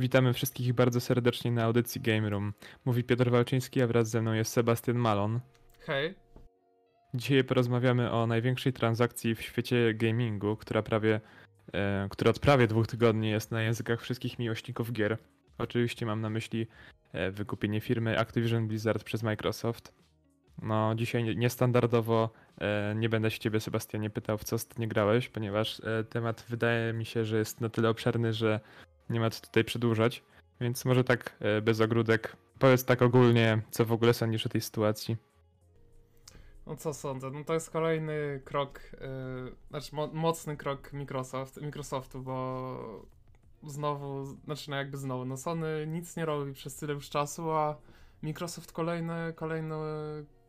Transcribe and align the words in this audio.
Witamy 0.00 0.32
wszystkich 0.32 0.72
bardzo 0.72 1.00
serdecznie 1.00 1.50
na 1.50 1.64
audycji 1.64 2.00
Game 2.00 2.30
Room. 2.30 2.52
Mówi 2.84 3.04
Piotr 3.04 3.30
Walczyński, 3.30 3.82
a 3.82 3.86
wraz 3.86 4.10
ze 4.10 4.22
mną 4.22 4.32
jest 4.32 4.52
Sebastian 4.52 4.96
Malon. 4.96 5.40
Hej. 5.80 6.14
Dzisiaj 7.14 7.44
porozmawiamy 7.44 8.10
o 8.10 8.26
największej 8.26 8.72
transakcji 8.72 9.34
w 9.34 9.42
świecie 9.42 9.94
gamingu, 9.94 10.56
która 10.56 10.82
prawie, 10.82 11.20
e, 11.72 12.08
która 12.10 12.30
od 12.30 12.38
prawie 12.38 12.66
dwóch 12.66 12.86
tygodni 12.86 13.30
jest 13.30 13.50
na 13.50 13.62
językach 13.62 14.00
wszystkich 14.00 14.38
miłośników 14.38 14.92
gier. 14.92 15.18
Oczywiście 15.58 16.06
mam 16.06 16.20
na 16.20 16.30
myśli 16.30 16.66
e, 17.12 17.30
wykupienie 17.30 17.80
firmy 17.80 18.18
Activision 18.18 18.68
Blizzard 18.68 19.04
przez 19.04 19.22
Microsoft. 19.22 19.92
No, 20.62 20.94
dzisiaj 20.94 21.36
niestandardowo 21.36 22.30
e, 22.60 22.94
nie 22.96 23.08
będę 23.08 23.30
się 23.30 23.38
ciebie, 23.38 23.60
Sebastianie, 23.60 24.10
pytał, 24.10 24.38
w 24.38 24.44
co 24.44 24.56
nie 24.78 24.88
grałeś, 24.88 25.28
ponieważ 25.28 25.80
e, 25.80 26.04
temat 26.04 26.44
wydaje 26.48 26.92
mi 26.92 27.04
się, 27.04 27.24
że 27.24 27.38
jest 27.38 27.60
na 27.60 27.68
tyle 27.68 27.88
obszerny, 27.88 28.32
że 28.32 28.60
nie 29.10 29.20
ma 29.20 29.30
co 29.30 29.46
tutaj 29.46 29.64
przedłużać. 29.64 30.22
Więc 30.60 30.84
może 30.84 31.04
tak 31.04 31.36
e, 31.40 31.60
bez 31.60 31.80
ogródek, 31.80 32.36
powiedz 32.58 32.84
tak 32.84 33.02
ogólnie, 33.02 33.62
co 33.70 33.84
w 33.84 33.92
ogóle 33.92 34.14
sądzisz 34.14 34.46
o 34.46 34.48
tej 34.48 34.60
sytuacji. 34.60 35.16
No 36.66 36.76
co 36.76 36.94
sądzę? 36.94 37.30
No 37.30 37.44
to 37.44 37.54
jest 37.54 37.70
kolejny 37.70 38.40
krok, 38.44 38.80
yy, 38.92 39.56
znaczy 39.70 39.94
mo 39.94 40.06
mocny 40.06 40.56
krok 40.56 40.92
Microsoft, 40.92 41.60
Microsoftu, 41.60 42.22
bo 42.22 43.06
znowu, 43.62 44.24
znaczy 44.24 44.70
no 44.70 44.76
jakby 44.76 44.96
znowu, 44.96 45.24
no 45.24 45.36
Sony 45.36 45.86
nic 45.86 46.16
nie 46.16 46.24
robi 46.24 46.52
przez 46.52 46.76
tyle 46.76 46.94
już 46.94 47.10
czasu, 47.10 47.50
a 47.50 47.76
Microsoft 48.22 48.72
kolejny, 48.72 49.32
kolejny, 49.36 49.74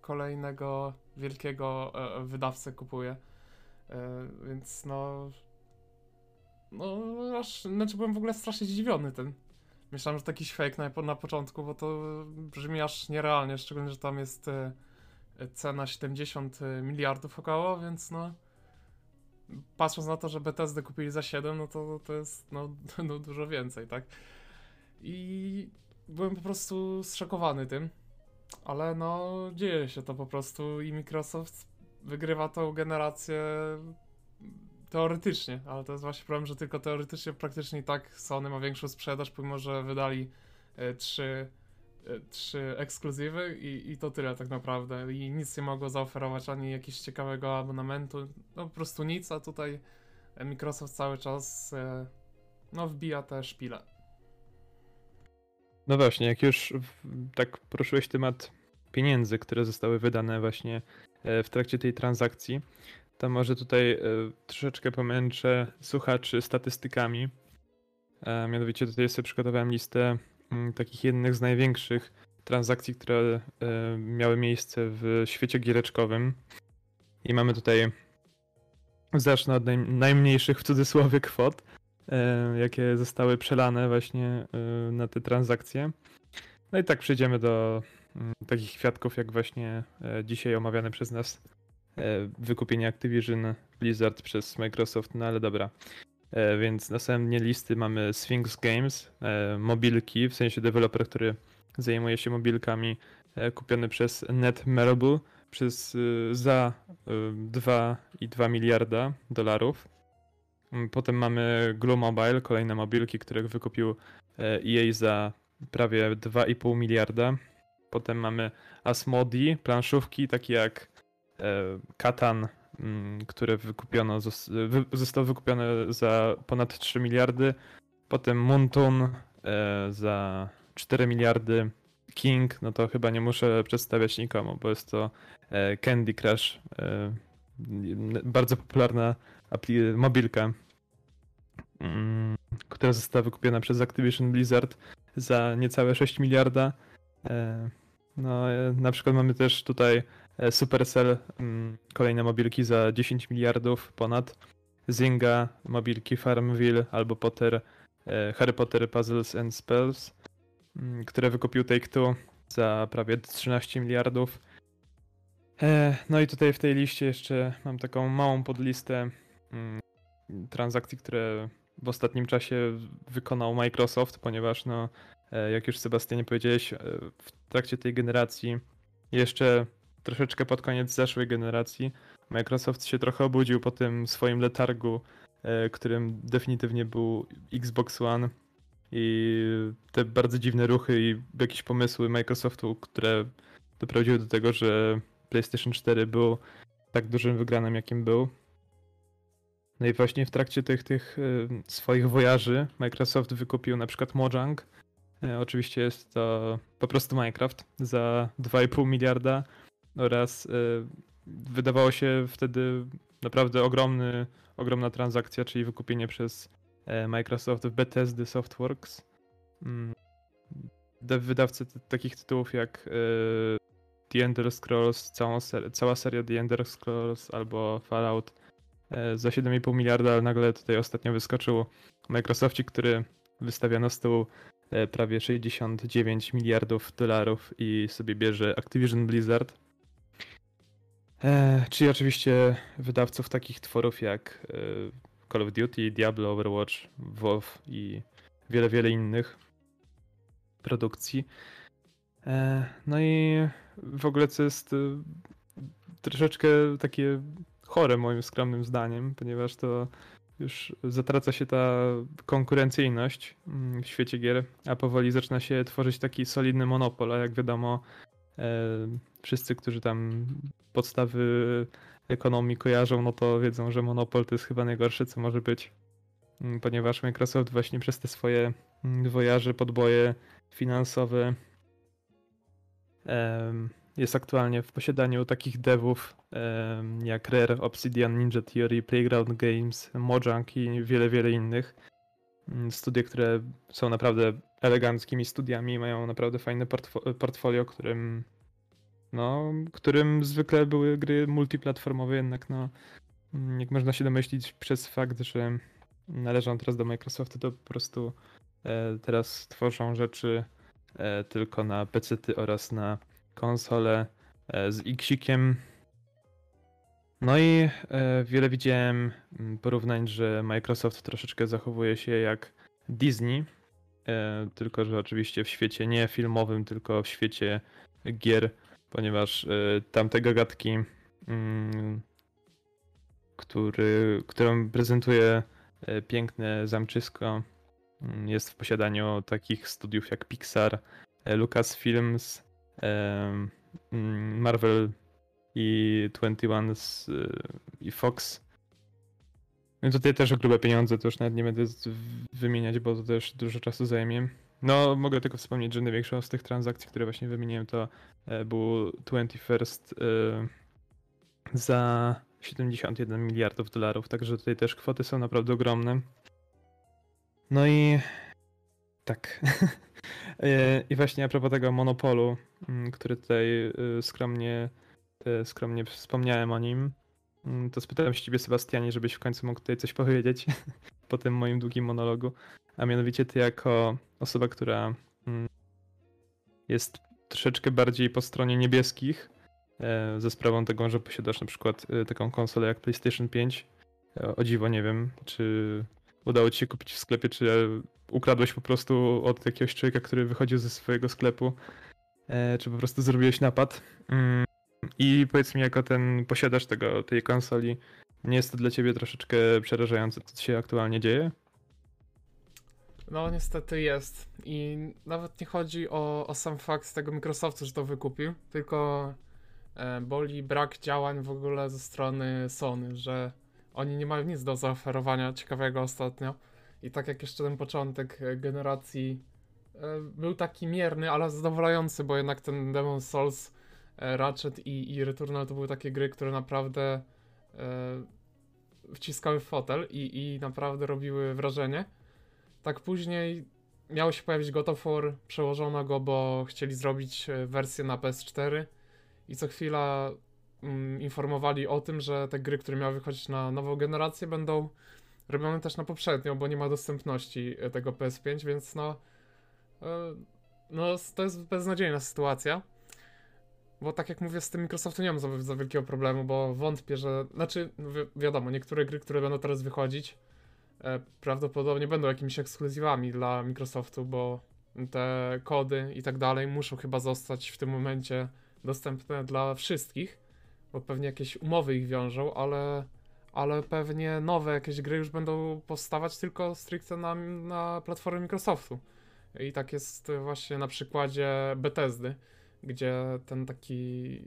kolejnego 0.01 0.93
wielkiego 1.17 1.91
e, 1.95 2.23
wydawcę 2.23 2.71
kupuje. 2.71 3.15
E, 3.89 4.27
więc 4.47 4.85
no. 4.85 5.31
No, 6.71 7.03
aż. 7.39 7.63
Znaczy, 7.63 7.97
byłem 7.97 8.13
w 8.13 8.17
ogóle 8.17 8.33
strasznie 8.33 8.67
zdziwiony 8.67 9.11
tym. 9.11 9.33
Myślałem, 9.91 10.19
że 10.19 10.25
to 10.25 10.31
jakiś 10.31 10.53
fake 10.53 10.91
na, 10.95 11.01
na 11.01 11.15
początku, 11.15 11.63
bo 11.63 11.75
to 11.75 11.99
brzmi 12.27 12.81
aż 12.81 13.09
nierealnie, 13.09 13.57
szczególnie, 13.57 13.89
że 13.89 13.97
tam 13.97 14.19
jest 14.19 14.47
e, 14.47 14.71
cena 15.53 15.87
70 15.87 16.59
miliardów 16.81 17.39
około, 17.39 17.79
więc 17.79 18.11
no. 18.11 18.33
Patrząc 19.77 20.07
na 20.07 20.17
to, 20.17 20.29
że 20.29 20.41
BTSD 20.41 20.81
kupili 20.81 21.11
za 21.11 21.21
7, 21.21 21.57
no 21.57 21.67
to 21.67 21.99
to 22.03 22.13
jest 22.13 22.51
no, 22.51 22.69
no 23.07 23.19
dużo 23.19 23.47
więcej, 23.47 23.87
tak? 23.87 24.03
I 25.01 25.69
byłem 26.07 26.35
po 26.35 26.41
prostu 26.41 27.03
zszokowany 27.03 27.65
tym. 27.65 27.89
Ale 28.65 28.95
no, 28.95 29.31
dzieje 29.55 29.89
się 29.89 30.01
to 30.01 30.13
po 30.13 30.25
prostu 30.25 30.81
i 30.81 30.93
Microsoft 30.93 31.67
wygrywa 32.03 32.49
tą 32.49 32.71
generację 32.71 33.43
teoretycznie, 34.91 35.59
ale 35.65 35.83
to 35.83 35.91
jest 35.91 36.03
właśnie 36.03 36.25
problem, 36.25 36.45
że 36.45 36.55
tylko 36.55 36.79
teoretycznie, 36.79 37.33
praktycznie 37.33 37.79
i 37.79 37.83
tak 37.83 38.19
Sony 38.19 38.49
ma 38.49 38.59
większą 38.59 38.87
sprzedaż, 38.87 39.31
pomimo 39.31 39.59
że 39.59 39.83
wydali 39.83 40.29
e, 40.75 40.93
trzy, 40.93 41.49
e, 42.07 42.19
trzy 42.29 42.75
ekskluzywy 42.77 43.57
i, 43.61 43.91
i 43.91 43.97
to 43.97 44.11
tyle 44.11 44.35
tak 44.35 44.49
naprawdę. 44.49 45.13
I 45.13 45.29
nic 45.29 45.57
nie 45.57 45.63
mogło 45.63 45.89
zaoferować 45.89 46.49
ani 46.49 46.71
jakiegoś 46.71 46.99
ciekawego 46.99 47.57
abonamentu, 47.57 48.27
no 48.55 48.63
po 48.63 48.75
prostu 48.75 49.03
nic, 49.03 49.31
a 49.31 49.39
tutaj 49.39 49.79
Microsoft 50.39 50.95
cały 50.95 51.17
czas 51.17 51.73
e, 51.73 52.05
no 52.73 52.87
wbija 52.87 53.23
te 53.23 53.43
szpile. 53.43 53.83
No 55.87 55.97
właśnie, 55.97 56.27
jak 56.27 56.43
już 56.43 56.73
tak 57.35 57.57
poruszyłeś 57.57 58.07
temat 58.07 58.51
pieniędzy, 58.91 59.39
które 59.39 59.65
zostały 59.65 59.99
wydane 59.99 60.39
właśnie 60.39 60.81
e, 61.23 61.43
w 61.43 61.49
trakcie 61.49 61.77
tej 61.77 61.93
transakcji, 61.93 62.61
to 63.21 63.29
może 63.29 63.55
tutaj 63.55 63.91
e, 63.91 63.97
troszeczkę 64.47 64.91
pomęczę 64.91 65.67
słuchaczy 65.81 66.41
statystykami. 66.41 67.29
E, 68.23 68.47
mianowicie 68.47 68.87
tutaj 68.87 69.09
sobie 69.09 69.23
przygotowałem 69.23 69.71
listę 69.71 70.17
mm, 70.51 70.73
takich 70.73 71.03
jednych 71.03 71.35
z 71.35 71.41
największych 71.41 72.13
transakcji, 72.43 72.95
które 72.95 73.39
miały 73.97 74.37
miejsce 74.37 74.81
w 74.89 75.23
świecie 75.25 75.59
giereczkowym. 75.59 76.33
I 77.23 77.33
mamy 77.33 77.53
tutaj, 77.53 77.91
zacznę 79.13 79.55
od 79.55 79.65
najmniejszych 79.87 80.59
w 80.59 80.63
cudzysłowie 80.63 81.19
kwot. 81.19 81.63
E, 82.11 82.59
jakie 82.59 82.97
zostały 82.97 83.37
przelane 83.37 83.87
właśnie 83.87 84.47
e, 84.53 84.91
na 84.91 85.07
te 85.07 85.21
transakcje. 85.21 85.91
No 86.71 86.79
i 86.79 86.83
tak 86.83 86.99
przejdziemy 86.99 87.39
do 87.39 87.83
mm, 88.15 88.33
takich 88.47 88.69
świadków, 88.69 89.17
jak 89.17 89.31
właśnie 89.31 89.83
e, 90.01 90.25
dzisiaj 90.25 90.55
omawiane 90.55 90.91
przez 90.91 91.11
nas 91.11 91.41
wykupienie 92.37 92.87
Activision 92.87 93.53
Blizzard 93.79 94.21
przez 94.21 94.57
Microsoft, 94.57 95.15
no 95.15 95.25
ale 95.25 95.39
dobra. 95.39 95.69
Więc 96.59 96.89
na 96.89 96.99
samym 96.99 97.27
dnie 97.27 97.39
listy 97.39 97.75
mamy 97.75 98.13
Sphinx 98.13 98.55
Games, 98.55 99.11
mobilki, 99.59 100.29
w 100.29 100.35
sensie 100.35 100.61
deweloper, 100.61 101.05
który 101.05 101.35
zajmuje 101.77 102.17
się 102.17 102.29
mobilkami, 102.29 102.97
kupiony 103.53 103.89
przez 103.89 104.25
Netmarble 104.29 105.19
przez 105.51 105.97
za 106.31 106.73
2,2 107.51 108.49
miliarda 108.49 109.13
dolarów. 109.31 109.87
Mm, 110.73 110.89
potem 110.89 111.15
mamy 111.15 111.75
Glue 111.79 111.97
Mobile, 111.97 112.41
kolejne 112.41 112.75
mobilki, 112.75 113.19
których 113.19 113.47
wykupił 113.47 113.95
EA 114.39 114.89
e 114.89 114.93
za 114.93 115.31
prawie 115.71 116.15
2,5 116.15 116.75
miliarda. 116.75 117.37
Potem 117.89 118.17
mamy 118.17 118.51
Asmodi, 118.83 119.57
planszówki 119.63 120.27
takie 120.27 120.53
jak 120.53 120.79
e, 120.83 120.90
Katan, 121.97 122.47
mm, 122.79 123.25
które 123.25 123.57
wykupiono, 123.57 124.19
zostało 124.93 125.25
wykupione 125.25 125.65
za 125.89 126.35
ponad 126.47 126.79
3 126.79 126.99
miliardy. 126.99 127.53
Potem 128.07 128.41
Muntun 128.41 129.01
e, 129.03 129.87
za 129.89 130.49
4 130.75 131.07
miliardy. 131.07 131.71
King, 132.13 132.61
no 132.61 132.71
to 132.71 132.87
chyba 132.87 133.09
nie 133.09 133.21
muszę 133.21 133.63
przedstawiać 133.63 134.17
nikomu, 134.17 134.57
bo 134.61 134.69
jest 134.69 134.91
to 134.91 135.11
Candy 135.81 136.13
Crush, 136.13 136.59
bardzo 138.23 138.57
popularna 138.57 139.15
mobilka, 139.95 140.53
mm, 141.79 142.37
która 142.69 142.93
została 142.93 143.23
wykupiona 143.23 143.59
przez 143.59 143.81
Activision 143.81 144.31
Blizzard 144.31 144.77
za 145.15 145.55
niecałe 145.55 145.95
6 145.95 146.19
miliarda. 146.19 146.73
E, 147.29 147.69
no, 148.17 148.51
e, 148.51 148.73
na 148.73 148.91
przykład 148.91 149.15
mamy 149.15 149.33
też 149.33 149.63
tutaj 149.63 149.97
e, 149.97 150.03
Supercell, 150.49 151.17
mm, 151.39 151.77
kolejne 151.93 152.23
mobilki 152.23 152.63
za 152.63 152.91
10 152.91 153.29
miliardów 153.29 153.93
ponad. 153.93 154.37
Zynga, 154.87 155.49
mobilki 155.63 156.17
Farmville 156.17 156.85
albo 156.91 157.15
Potter, 157.15 157.61
Harry 158.35 158.53
Potter 158.53 158.91
Puzzles 158.91 159.35
and 159.35 159.55
Spells, 159.55 160.13
mm, 160.75 161.05
które 161.05 161.29
wykupił 161.29 161.63
Take-Two 161.63 162.15
za 162.47 162.87
prawie 162.91 163.17
13 163.17 163.81
miliardów. 163.81 164.39
No 166.09 166.19
i 166.19 166.27
tutaj 166.27 166.53
w 166.53 166.59
tej 166.59 166.75
liście 166.75 167.05
jeszcze 167.05 167.53
mam 167.65 167.79
taką 167.79 168.09
małą 168.09 168.43
podlistę 168.43 169.09
mm, 169.51 169.79
transakcji, 170.49 170.97
które 170.97 171.49
w 171.81 171.89
ostatnim 171.89 172.25
czasie 172.25 172.55
wykonał 173.07 173.55
Microsoft, 173.55 174.19
ponieważ 174.19 174.65
no, 174.65 174.89
e, 175.31 175.51
jak 175.51 175.67
już 175.67 175.77
Sebastianie 175.77 176.23
powiedziałeś, 176.23 176.73
e, 176.73 176.77
w 177.17 177.31
trakcie 177.49 177.77
tej 177.77 177.93
generacji, 177.93 178.59
jeszcze 179.11 179.65
troszeczkę 180.03 180.45
pod 180.45 180.61
koniec 180.61 180.93
zeszłej 180.93 181.27
generacji, 181.27 181.91
Microsoft 182.29 182.85
się 182.85 182.99
trochę 182.99 183.25
obudził 183.25 183.59
po 183.59 183.71
tym 183.71 184.07
swoim 184.07 184.39
letargu, 184.39 185.01
e, 185.43 185.69
którym 185.69 186.19
definitywnie 186.23 186.85
był 186.85 187.27
Xbox 187.53 188.01
One 188.01 188.29
i 188.91 189.35
te 189.91 190.05
bardzo 190.05 190.39
dziwne 190.39 190.67
ruchy 190.67 191.01
i 191.01 191.21
jakieś 191.41 191.63
pomysły 191.63 192.09
Microsoftu, 192.09 192.75
które 192.75 193.25
doprowadziły 193.79 194.19
do 194.19 194.25
tego, 194.25 194.53
że 194.53 194.99
PlayStation 195.29 195.73
4 195.73 196.07
był 196.07 196.37
tak 196.91 197.07
dużym 197.07 197.37
wygranym, 197.37 197.75
jakim 197.75 198.03
był. 198.03 198.27
No 199.79 199.87
i 199.87 199.93
właśnie 199.93 200.25
w 200.25 200.31
trakcie 200.31 200.63
tych, 200.63 200.83
tych 200.83 201.19
y, 201.19 201.47
swoich 201.67 202.09
wojaży 202.09 202.67
Microsoft 202.79 203.33
wykupił 203.33 203.77
na 203.77 203.87
przykład 203.87 204.15
Mojang. 204.15 204.67
Y, 205.23 205.37
oczywiście 205.37 205.81
jest 205.81 206.13
to 206.13 206.59
po 206.79 206.87
prostu 206.87 207.15
Minecraft 207.15 207.65
za 207.79 208.29
2,5 208.39 208.87
miliarda 208.87 209.43
oraz 209.97 210.45
y, 210.45 210.49
wydawało 211.27 211.91
się 211.91 212.25
wtedy 212.27 212.85
naprawdę 213.21 213.63
ogromny, 213.63 214.25
ogromna 214.57 214.89
transakcja, 214.89 215.45
czyli 215.45 215.65
wykupienie 215.65 216.07
przez 216.07 216.49
Microsoft 217.07 217.67
Bethesdy 217.67 218.25
Softworks. 218.25 219.01
Mm, 219.65 219.93
wydawcy 221.01 221.65
takich 221.89 222.15
tytułów 222.15 222.53
jak 222.53 222.89
The 224.09 224.25
Ender 224.25 224.51
Scrolls, 224.51 225.11
ser 225.39 225.71
cała 225.71 225.95
seria 225.95 226.23
The 226.23 226.39
Ender 226.39 226.65
Scrolls 226.65 227.33
albo 227.33 227.81
Fallout 227.83 228.33
E, 228.91 229.17
za 229.17 229.29
7,5 229.29 229.73
miliarda, 229.73 230.11
ale 230.11 230.21
nagle 230.21 230.53
tutaj 230.53 230.77
ostatnio 230.77 231.13
wyskoczył 231.13 231.65
Microsoftie, 232.09 232.63
który 232.63 233.03
wystawia 233.41 233.79
na 233.79 233.89
stół 233.89 234.25
e, 234.71 234.87
prawie 234.87 235.19
69 235.19 236.33
miliardów 236.33 236.91
dolarów 236.95 237.53
i 237.57 237.87
sobie 237.89 238.15
bierze 238.15 238.53
Activision 238.57 239.07
Blizzard. 239.07 239.53
E, 241.23 241.65
czyli 241.69 241.89
oczywiście 241.89 242.55
wydawców 242.77 243.29
takich 243.29 243.59
tworów 243.59 244.01
jak 244.01 244.47
e, 244.49 244.57
Call 245.33 245.41
of 245.41 245.51
Duty, 245.51 245.91
Diablo, 245.91 246.31
Overwatch, 246.31 246.73
WoW 246.97 247.43
i 247.67 248.01
wiele, 248.49 248.69
wiele 248.69 248.89
innych 248.89 249.37
produkcji. 250.63 251.27
E, 252.27 252.65
no 252.87 252.99
i 252.99 253.37
w 253.77 254.05
ogóle 254.05 254.27
co 254.27 254.43
jest 254.43 254.73
y, 254.73 254.77
troszeczkę 256.01 256.47
takie 256.79 257.21
chore 257.67 257.97
moim 257.97 258.23
skromnym 258.23 258.65
zdaniem, 258.65 259.15
ponieważ 259.15 259.55
to 259.55 259.87
już 260.39 260.75
zatraca 260.83 261.31
się 261.31 261.45
ta 261.45 261.79
konkurencyjność 262.25 263.35
mm, 263.47 263.83
w 263.83 263.87
świecie 263.87 264.17
gier, 264.17 264.43
a 264.67 264.75
powoli 264.75 265.11
zaczyna 265.11 265.39
się 265.39 265.63
tworzyć 265.63 265.99
taki 265.99 266.25
solidny 266.25 266.65
monopol, 266.65 267.11
a 267.11 267.17
jak 267.17 267.33
wiadomo 267.33 267.83
e, 267.83 268.10
wszyscy, 269.21 269.55
którzy 269.55 269.81
tam 269.81 270.25
podstawy 270.73 271.67
ekonomii 272.07 272.57
kojarzą, 272.57 273.01
no 273.01 273.11
to 273.11 273.39
wiedzą, 273.39 273.71
że 273.71 273.81
monopol 273.81 274.25
to 274.25 274.35
jest 274.35 274.45
chyba 274.45 274.65
najgorsze, 274.65 275.05
co 275.05 275.21
może 275.21 275.41
być, 275.41 275.71
mm, 276.41 276.59
ponieważ 276.59 277.03
Microsoft 277.03 277.51
właśnie 277.51 277.79
przez 277.79 277.99
te 277.99 278.07
swoje 278.07 278.53
mm, 278.83 279.53
podboje 279.57 280.15
finansowe 280.49 281.33
jest 283.97 284.15
aktualnie 284.15 284.61
w 284.61 284.71
posiadaniu 284.71 285.25
takich 285.25 285.61
devów 285.61 286.15
jak 287.03 287.29
Rare, 287.29 287.57
Obsidian, 287.61 288.17
Ninja 288.19 288.41
Theory, 288.41 288.83
Playground 288.83 289.33
Games, 289.33 289.91
Mojang 289.93 290.57
i 290.57 290.83
wiele, 290.83 291.09
wiele 291.09 291.31
innych. 291.31 291.75
Mm, 292.49 292.71
studia, 292.71 293.03
które 293.03 293.39
są 293.69 293.89
naprawdę 293.89 294.33
eleganckimi 294.61 295.25
studiami, 295.25 295.79
mają 295.79 296.07
naprawdę 296.07 296.39
fajne 296.39 296.65
portfolio, 297.19 297.65
którym 297.65 298.23
no, 299.13 299.53
którym 299.73 300.25
zwykle 300.25 300.65
były 300.65 300.97
gry 300.97 301.27
multiplatformowe, 301.27 302.15
jednak 302.15 302.49
no, 302.49 302.69
jak 303.59 303.71
można 303.71 303.93
się 303.93 304.03
domyślić 304.03 304.53
przez 304.53 304.87
fakt, 304.87 305.19
że 305.19 305.57
należą 306.07 306.57
teraz 306.57 306.77
do 306.77 306.85
Microsoftu, 306.85 307.39
to 307.39 307.51
po 307.51 307.63
prostu 307.63 308.13
e, 308.63 308.97
teraz 309.01 309.47
tworzą 309.47 309.95
rzeczy 309.95 310.43
e, 310.95 311.23
tylko 311.23 311.63
na 311.63 311.85
PC 311.85 312.17
oraz 312.35 312.71
na 312.71 312.97
konsole 313.35 314.05
e, 314.47 314.71
z 314.71 314.87
Xikiem. 314.87 315.55
No 317.21 317.37
i 317.37 317.69
e, 317.89 318.23
wiele 318.23 318.49
widziałem 318.49 319.11
porównań, 319.61 320.07
że 320.07 320.43
Microsoft 320.43 321.01
troszeczkę 321.01 321.47
zachowuje 321.47 321.97
się 321.97 322.11
jak 322.11 322.53
Disney, 322.89 323.43
tylko 324.55 324.85
że 324.85 324.99
oczywiście 324.99 325.43
w 325.43 325.49
świecie 325.49 325.87
nie 325.87 326.07
filmowym, 326.07 326.65
tylko 326.65 327.03
w 327.03 327.07
świecie 327.07 327.61
gier 328.17 328.51
ponieważ 328.91 329.43
y, 329.43 329.83
tamte 329.91 330.21
gagatki, 330.21 330.77
mm, 331.27 332.01
który, 333.35 334.23
którą 334.27 334.69
prezentuje 334.69 335.43
piękne 336.07 336.67
zamczysko, 336.67 337.43
mm, 338.01 338.29
jest 338.29 338.49
w 338.49 338.55
posiadaniu 338.55 339.21
takich 339.21 339.67
studiów 339.67 340.11
jak 340.11 340.25
Pixar, 340.25 340.79
y, 341.29 341.35
Lucasfilms, 341.35 342.43
mm, 342.81 343.51
Marvel 344.41 344.89
i 345.55 346.09
21 346.13 347.07
i 347.81 347.91
Fox. 347.91 348.41
No 349.81 349.91
tutaj 349.91 350.13
też 350.13 350.31
o 350.31 350.37
grube 350.37 350.59
pieniądze, 350.59 350.97
to 350.97 351.07
już 351.07 351.19
nawet 351.19 351.33
nie 351.33 351.43
będę 351.43 351.63
wymieniać, 352.33 352.79
bo 352.79 352.95
to 352.95 353.03
też 353.03 353.33
dużo 353.33 353.59
czasu 353.59 353.85
zajmie. 353.85 354.27
No, 354.61 354.95
mogę 354.95 355.21
tylko 355.21 355.37
wspomnieć, 355.37 355.73
że 355.73 355.81
największą 355.81 356.21
z 356.21 356.29
tych 356.29 356.43
transakcji, 356.43 356.89
które 356.89 357.05
właśnie 357.05 357.27
wymieniłem, 357.27 357.65
to 357.65 357.87
e, 358.27 358.45
był 358.45 358.89
21st 358.89 359.93
e, 360.01 360.47
za 361.53 362.15
71 362.41 363.27
miliardów 363.27 363.69
dolarów, 363.69 364.07
także 364.07 364.37
tutaj 364.37 364.55
też 364.55 364.75
kwoty 364.75 365.03
są 365.03 365.19
naprawdę 365.19 365.53
ogromne. 365.53 366.01
No 367.51 367.67
i 367.67 367.99
tak. 369.05 369.39
E, 370.39 370.83
I 370.89 370.95
właśnie 370.95 371.23
a 371.25 371.27
propos 371.27 371.51
tego 371.51 371.71
monopolu, 371.71 372.37
mm, 372.69 372.91
który 372.91 373.15
tutaj 373.15 373.45
skromnie, 374.01 374.69
skromnie 375.43 375.85
wspomniałem 375.85 376.51
o 376.51 376.59
nim, 376.59 376.91
to 377.71 377.81
spytałem 377.81 378.13
się 378.13 378.21
ciebie, 378.21 378.39
Sebastianie, 378.39 378.91
żebyś 378.91 379.13
w 379.13 379.19
końcu 379.19 379.47
mógł 379.47 379.59
tutaj 379.59 379.77
coś 379.77 379.93
powiedzieć 379.93 380.45
po 381.09 381.17
tym 381.17 381.33
moim 381.33 381.59
długim 381.59 381.85
monologu 381.85 382.31
a 382.77 382.85
mianowicie 382.85 383.25
ty 383.25 383.39
jako 383.39 383.97
osoba, 384.19 384.47
która 384.47 384.93
mm, 385.27 385.47
jest 386.67 386.97
troszeczkę 387.27 387.71
bardziej 387.71 388.09
po 388.09 388.21
stronie 388.21 388.57
niebieskich, 388.57 389.29
e, 389.79 390.15
ze 390.21 390.31
sprawą 390.31 390.65
tego, 390.65 390.89
że 390.89 390.99
posiadasz 390.99 391.41
na 391.41 391.47
przykład 391.47 391.85
e, 391.89 392.05
taką 392.05 392.31
konsolę 392.31 392.67
jak 392.67 392.79
PlayStation 392.79 393.29
5. 393.29 393.67
E, 394.17 394.35
o 394.35 394.43
dziwo 394.43 394.67
nie 394.67 394.83
wiem, 394.83 395.09
czy 395.25 395.85
udało 396.25 396.49
ci 396.49 396.59
się 396.59 396.67
kupić 396.67 396.93
w 396.93 396.97
sklepie, 396.97 397.29
czy 397.29 397.67
ukradłeś 398.11 398.53
po 398.53 398.61
prostu 398.61 399.21
od 399.25 399.45
jakiegoś 399.45 399.75
człowieka, 399.75 399.99
który 399.99 400.25
wychodził 400.25 400.57
ze 400.57 400.69
swojego 400.69 401.09
sklepu, 401.09 401.53
czy 402.59 402.69
po 402.69 402.77
prostu 402.77 403.01
zrobiłeś 403.01 403.41
napad. 403.41 403.81
I 404.99 405.27
powiedz 405.31 405.55
mi, 405.55 405.61
jako 405.61 405.83
ten 405.83 406.25
posiadacz 406.25 406.65
tego, 406.65 407.03
tej 407.03 407.23
konsoli, 407.23 407.77
nie 408.23 408.37
jest 408.37 408.51
to 408.51 408.57
dla 408.57 408.71
ciebie 408.71 408.93
troszeczkę 408.93 409.37
przerażające, 409.61 410.21
co 410.21 410.41
się 410.41 410.57
aktualnie 410.57 410.99
dzieje? 410.99 411.31
No 413.11 413.29
niestety 413.29 413.81
jest. 413.81 414.29
I 414.45 414.77
nawet 415.05 415.41
nie 415.41 415.47
chodzi 415.47 415.89
o, 415.89 416.27
o 416.27 416.35
sam 416.35 416.57
fakt 416.57 416.93
tego 416.93 417.11
Microsoftu, 417.11 417.65
że 417.65 417.71
to 417.71 417.85
wykupił, 417.85 418.33
tylko 418.51 419.13
e, 419.75 420.01
boli 420.01 420.43
brak 420.43 420.79
działań 420.79 421.23
w 421.23 421.29
ogóle 421.29 421.69
ze 421.69 421.79
strony 421.79 422.49
Sony, 422.49 422.95
że 422.95 423.31
oni 423.73 423.97
nie 423.97 424.05
mają 424.05 424.23
nic 424.23 424.43
do 424.43 424.55
zaoferowania 424.55 425.33
ciekawego 425.33 425.81
ostatnio. 425.81 426.35
I 426.83 426.91
tak 426.91 427.07
jak 427.07 427.21
jeszcze 427.21 427.43
ten 427.43 427.57
początek 427.57 428.19
generacji 428.35 429.23
e, 429.75 429.79
był 430.01 430.35
taki 430.35 430.67
mierny, 430.67 431.11
ale 431.11 431.29
zadowalający, 431.29 432.03
bo 432.03 432.17
jednak 432.17 432.41
ten 432.41 432.73
Demon 432.73 433.01
Souls, 433.01 433.47
e, 433.47 433.60
Ratchet 433.97 434.67
i, 434.67 434.95
i 434.95 435.03
Returnal 435.05 435.47
to 435.47 435.53
były 435.53 435.67
takie 435.67 435.91
gry, 435.91 436.09
które 436.09 436.31
naprawdę 436.31 437.01
e, 437.55 438.01
wciskały 438.95 439.39
w 439.39 439.43
fotel 439.43 439.87
i, 439.89 440.33
i 440.33 440.39
naprawdę 440.39 440.85
robiły 440.85 441.33
wrażenie. 441.33 441.85
Tak 442.63 442.79
później 442.79 443.45
miało 443.89 444.11
się 444.11 444.23
pojawić 444.23 444.51
God 444.51 444.69
of 444.69 444.83
War, 444.85 445.13
przełożono 445.27 445.83
go, 445.83 445.99
bo 445.99 446.45
chcieli 446.47 446.75
zrobić 446.75 447.29
e, 447.29 447.45
wersję 447.45 447.83
na 447.83 447.97
PS4 447.97 448.65
i 449.27 449.35
co 449.35 449.47
chwila 449.47 450.11
mm, 450.63 451.01
informowali 451.01 451.67
o 451.67 451.81
tym, 451.81 452.01
że 452.01 452.27
te 452.27 452.39
gry, 452.39 452.57
które 452.57 452.77
miały 452.77 452.93
wychodzić 452.93 453.29
na 453.29 453.51
nową 453.51 453.75
generację 453.75 454.27
będą 454.27 454.69
robione 455.29 455.59
też 455.59 455.77
na 455.77 455.83
poprzednią, 455.83 456.35
bo 456.35 456.47
nie 456.47 456.57
ma 456.57 456.69
dostępności 456.69 457.55
e, 457.59 457.69
tego 457.69 457.91
PS5, 457.91 458.45
więc 458.45 458.75
no, 458.75 458.95
e, 459.81 460.15
no 460.69 460.95
to 461.15 461.23
jest 461.23 461.43
beznadziejna 461.43 461.99
sytuacja. 461.99 462.61
Bo 463.81 463.93
tak 463.93 464.09
jak 464.09 464.21
mówię, 464.21 464.41
z 464.41 464.49
tym 464.49 464.61
Microsoftem 464.61 465.03
nie 465.03 465.11
mam 465.11 465.19
za, 465.19 465.41
za 465.41 465.55
wielkiego 465.55 465.83
problemu, 465.83 466.23
bo 466.23 466.55
wątpię, 466.55 466.97
że. 466.97 467.25
Znaczy, 467.33 467.69
no 467.77 467.91
wi 467.91 467.99
wiadomo, 468.15 468.51
niektóre 468.51 468.85
gry, 468.85 468.99
które 468.99 469.21
będą 469.21 469.39
teraz 469.39 469.61
wychodzić, 469.61 470.17
E, 470.83 470.99
prawdopodobnie 471.21 471.87
będą 471.87 472.07
jakimiś 472.07 472.39
ekskluzywami 472.39 473.11
dla 473.11 473.43
Microsoftu, 473.43 474.05
bo 474.05 474.39
te 474.91 475.39
kody 475.43 475.93
i 475.95 476.03
tak 476.03 476.17
dalej 476.17 476.47
muszą 476.47 476.75
chyba 476.75 476.99
zostać 476.99 477.49
w 477.49 477.57
tym 477.57 477.69
momencie 477.69 478.27
dostępne 478.63 479.23
dla 479.23 479.55
wszystkich, 479.55 480.17
bo 480.73 480.81
pewnie 480.81 481.05
jakieś 481.05 481.37
umowy 481.37 481.75
ich 481.75 481.87
wiążą, 481.87 482.33
ale, 482.33 482.83
ale 483.33 483.63
pewnie 483.63 484.19
nowe 484.19 484.53
jakieś 484.53 484.81
gry 484.81 484.97
już 484.97 485.09
będą 485.09 485.61
powstawać 485.67 486.17
tylko 486.17 486.55
stricte 486.55 486.97
na, 486.97 487.15
na 487.15 487.81
platformie 487.85 488.19
Microsoftu. 488.19 488.79
I 489.39 489.51
tak 489.51 489.73
jest 489.73 490.11
właśnie 490.23 490.57
na 490.57 490.67
przykładzie 490.67 491.29
Bethesdy, 491.57 492.15
gdzie 492.63 493.19
ten 493.25 493.45
taki 493.45 494.21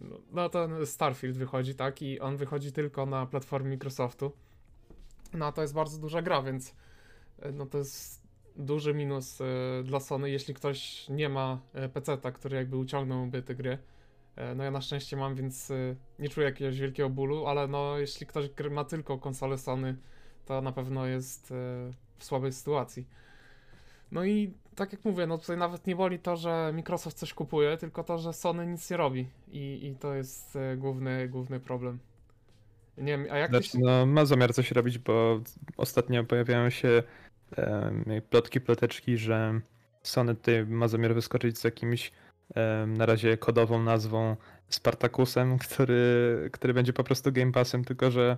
no, 0.00 0.18
no 0.32 0.48
ten 0.48 0.86
Starfield 0.86 1.36
wychodzi, 1.36 1.74
tak, 1.74 2.02
i 2.02 2.20
on 2.20 2.36
wychodzi 2.36 2.72
tylko 2.72 3.06
na 3.06 3.26
platformie 3.26 3.70
Microsoftu 3.70 4.32
no 5.34 5.52
to 5.52 5.62
jest 5.62 5.74
bardzo 5.74 5.98
duża 5.98 6.22
gra, 6.22 6.42
więc 6.42 6.74
e, 7.38 7.52
no 7.52 7.66
to 7.66 7.78
jest 7.78 8.22
duży 8.56 8.94
minus 8.94 9.40
y, 9.40 9.44
dla 9.84 10.00
Sony, 10.00 10.30
jeśli 10.30 10.54
ktoś 10.54 11.08
nie 11.08 11.28
ma 11.28 11.60
e, 11.72 11.88
PC-ta, 11.88 12.32
który 12.32 12.56
jakby 12.56 12.76
uciągnąłby 12.76 13.42
te 13.42 13.54
gry. 13.54 13.78
no 14.56 14.64
ja 14.64 14.70
na 14.70 14.80
szczęście 14.80 15.16
mam, 15.16 15.34
więc 15.34 15.72
nie 16.18 16.28
czuję 16.28 16.46
jakiegoś 16.46 16.78
wielkiego 16.78 17.10
bólu, 17.10 17.46
ale 17.46 17.68
no 17.68 17.98
jeśli 17.98 18.26
ktoś 18.26 18.50
ma 18.70 18.84
tylko 18.84 19.18
konsolę 19.18 19.58
Sony, 19.58 19.96
to 20.46 20.62
na 20.62 20.72
pewno 20.72 21.06
jest 21.06 21.48
w 22.18 22.24
słabej 22.24 22.52
sytuacji. 22.52 23.06
No 24.12 24.24
i 24.24 24.54
tak 24.78 24.92
jak 24.92 25.04
mówię, 25.04 25.26
no 25.26 25.38
tutaj 25.38 25.56
nawet 25.56 25.86
nie 25.86 25.96
boli 25.96 26.18
to, 26.18 26.36
że 26.36 26.72
Microsoft 26.74 27.18
coś 27.18 27.34
kupuje, 27.34 27.76
tylko 27.76 28.04
to, 28.04 28.18
że 28.18 28.32
Sony 28.32 28.66
nic 28.66 28.90
nie 28.90 28.96
robi. 28.96 29.28
I, 29.48 29.86
i 29.86 29.96
to 29.96 30.14
jest 30.14 30.58
główny, 30.76 31.28
główny 31.28 31.60
problem. 31.60 31.98
Nie 32.98 33.18
wiem, 33.18 33.26
a 33.30 33.38
jak 33.38 33.50
znaczy, 33.50 33.68
się... 33.68 33.78
no, 33.78 34.06
ma 34.06 34.24
zamiar 34.24 34.54
coś 34.54 34.70
robić, 34.70 34.98
bo 34.98 35.40
ostatnio 35.76 36.24
pojawiają 36.24 36.70
się 36.70 37.02
um, 37.56 38.04
plotki, 38.30 38.60
ploteczki, 38.60 39.16
że 39.16 39.60
Sony 40.02 40.34
tutaj 40.34 40.66
ma 40.66 40.88
zamiar 40.88 41.14
wyskoczyć 41.14 41.58
z 41.58 41.64
jakimś 41.64 42.12
um, 42.56 42.96
na 42.96 43.06
razie 43.06 43.36
kodową 43.36 43.82
nazwą 43.82 44.36
Spartacusem, 44.68 45.58
który, 45.68 46.48
który 46.52 46.74
będzie 46.74 46.92
po 46.92 47.04
prostu 47.04 47.32
Game 47.32 47.52
Passem, 47.52 47.84
tylko 47.84 48.10
że 48.10 48.36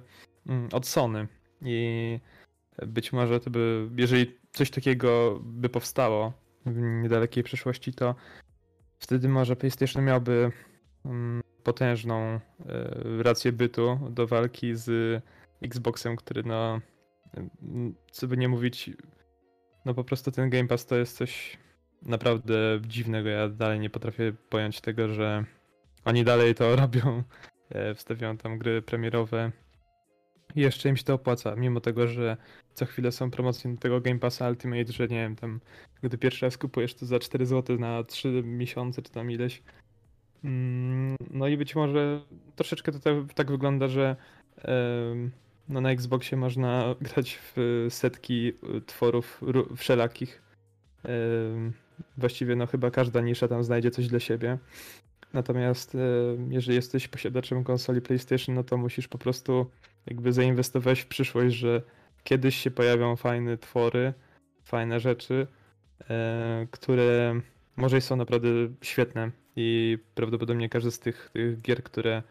um, 0.48 0.68
od 0.72 0.86
Sony. 0.86 1.28
I 1.62 2.20
być 2.86 3.12
może 3.12 3.40
to 3.40 3.50
by, 3.50 3.88
jeżeli 3.96 4.39
coś 4.52 4.70
takiego 4.70 5.40
by 5.42 5.68
powstało 5.68 6.32
w 6.66 6.76
niedalekiej 6.80 7.44
przyszłości, 7.44 7.92
to 7.92 8.14
wtedy 8.98 9.28
może 9.28 9.56
PlayStation 9.56 10.04
miałby 10.04 10.52
mm, 11.04 11.42
potężną 11.62 12.16
e, 12.16 12.40
rację 13.22 13.52
bytu 13.52 13.98
do 14.10 14.26
walki 14.26 14.76
z 14.76 15.22
Xboxem, 15.62 16.16
który 16.16 16.42
no, 16.42 16.80
co 18.10 18.26
by 18.26 18.36
nie 18.36 18.48
mówić, 18.48 18.90
no 19.84 19.94
po 19.94 20.04
prostu 20.04 20.30
ten 20.30 20.50
Game 20.50 20.68
Pass 20.68 20.86
to 20.86 20.96
jest 20.96 21.16
coś 21.16 21.58
naprawdę 22.02 22.80
dziwnego. 22.86 23.28
Ja 23.28 23.48
dalej 23.48 23.80
nie 23.80 23.90
potrafię 23.90 24.32
pojąć 24.48 24.80
tego, 24.80 25.08
że 25.08 25.44
oni 26.04 26.24
dalej 26.24 26.54
to 26.54 26.76
robią. 26.82 27.22
E, 27.68 27.94
wstawiają 27.94 28.36
tam 28.36 28.58
gry 28.58 28.82
premierowe. 28.82 29.52
Jeszcze 30.56 30.88
im 30.88 30.96
się 30.96 31.04
to 31.04 31.14
opłaca, 31.14 31.56
mimo 31.56 31.80
tego, 31.80 32.06
że 32.06 32.36
co 32.74 32.86
chwilę 32.86 33.12
są 33.12 33.30
promocje 33.30 33.76
tego 33.76 34.00
Game 34.00 34.18
Passa 34.18 34.48
Ultimate, 34.48 34.92
że 34.92 35.08
nie 35.08 35.16
wiem, 35.16 35.36
tam 35.36 35.60
gdy 36.02 36.18
pierwszy 36.18 36.46
raz 36.46 36.58
kupujesz 36.58 36.94
to 36.94 37.06
za 37.06 37.18
4 37.18 37.46
zł 37.46 37.78
na 37.78 38.04
3 38.04 38.42
miesiące, 38.44 39.02
czy 39.02 39.10
tam 39.10 39.30
ileś. 39.30 39.62
Mm, 40.44 41.16
no 41.30 41.48
i 41.48 41.56
być 41.56 41.74
może 41.74 42.20
troszeczkę 42.56 42.92
to 42.92 42.98
tak, 42.98 43.14
tak 43.34 43.50
wygląda, 43.50 43.88
że 43.88 44.16
no 45.68 45.80
na 45.80 45.90
Xboxie 45.90 46.38
można 46.38 46.94
grać 47.00 47.38
w 47.56 47.86
setki 47.88 48.52
tworów 48.86 49.40
wszelakich. 49.76 50.42
Właściwie 52.18 52.56
no 52.56 52.66
chyba 52.66 52.90
każda 52.90 53.20
nisza 53.20 53.48
tam 53.48 53.64
znajdzie 53.64 53.90
coś 53.90 54.08
dla 54.08 54.20
siebie. 54.20 54.58
Natomiast 55.32 55.96
jeżeli 56.48 56.76
jesteś 56.76 57.08
posiadaczem 57.08 57.64
konsoli 57.64 58.00
PlayStation, 58.00 58.54
no 58.54 58.64
to 58.64 58.76
musisz 58.76 59.08
po 59.08 59.18
prostu 59.18 59.70
jakby 60.06 60.32
zainwestować 60.32 61.00
w 61.00 61.06
przyszłość, 61.06 61.56
że 61.56 61.82
kiedyś 62.24 62.56
się 62.56 62.70
pojawią 62.70 63.16
fajne 63.16 63.58
twory, 63.58 64.14
fajne 64.64 65.00
rzeczy, 65.00 65.46
e, 66.10 66.66
które 66.70 67.40
może 67.76 68.00
są 68.00 68.16
naprawdę 68.16 68.48
świetne 68.82 69.30
i 69.56 69.98
prawdopodobnie 70.14 70.68
każdy 70.68 70.90
z 70.90 70.98
tych, 70.98 71.30
tych 71.32 71.60
gier, 71.60 71.82
które 71.82 72.22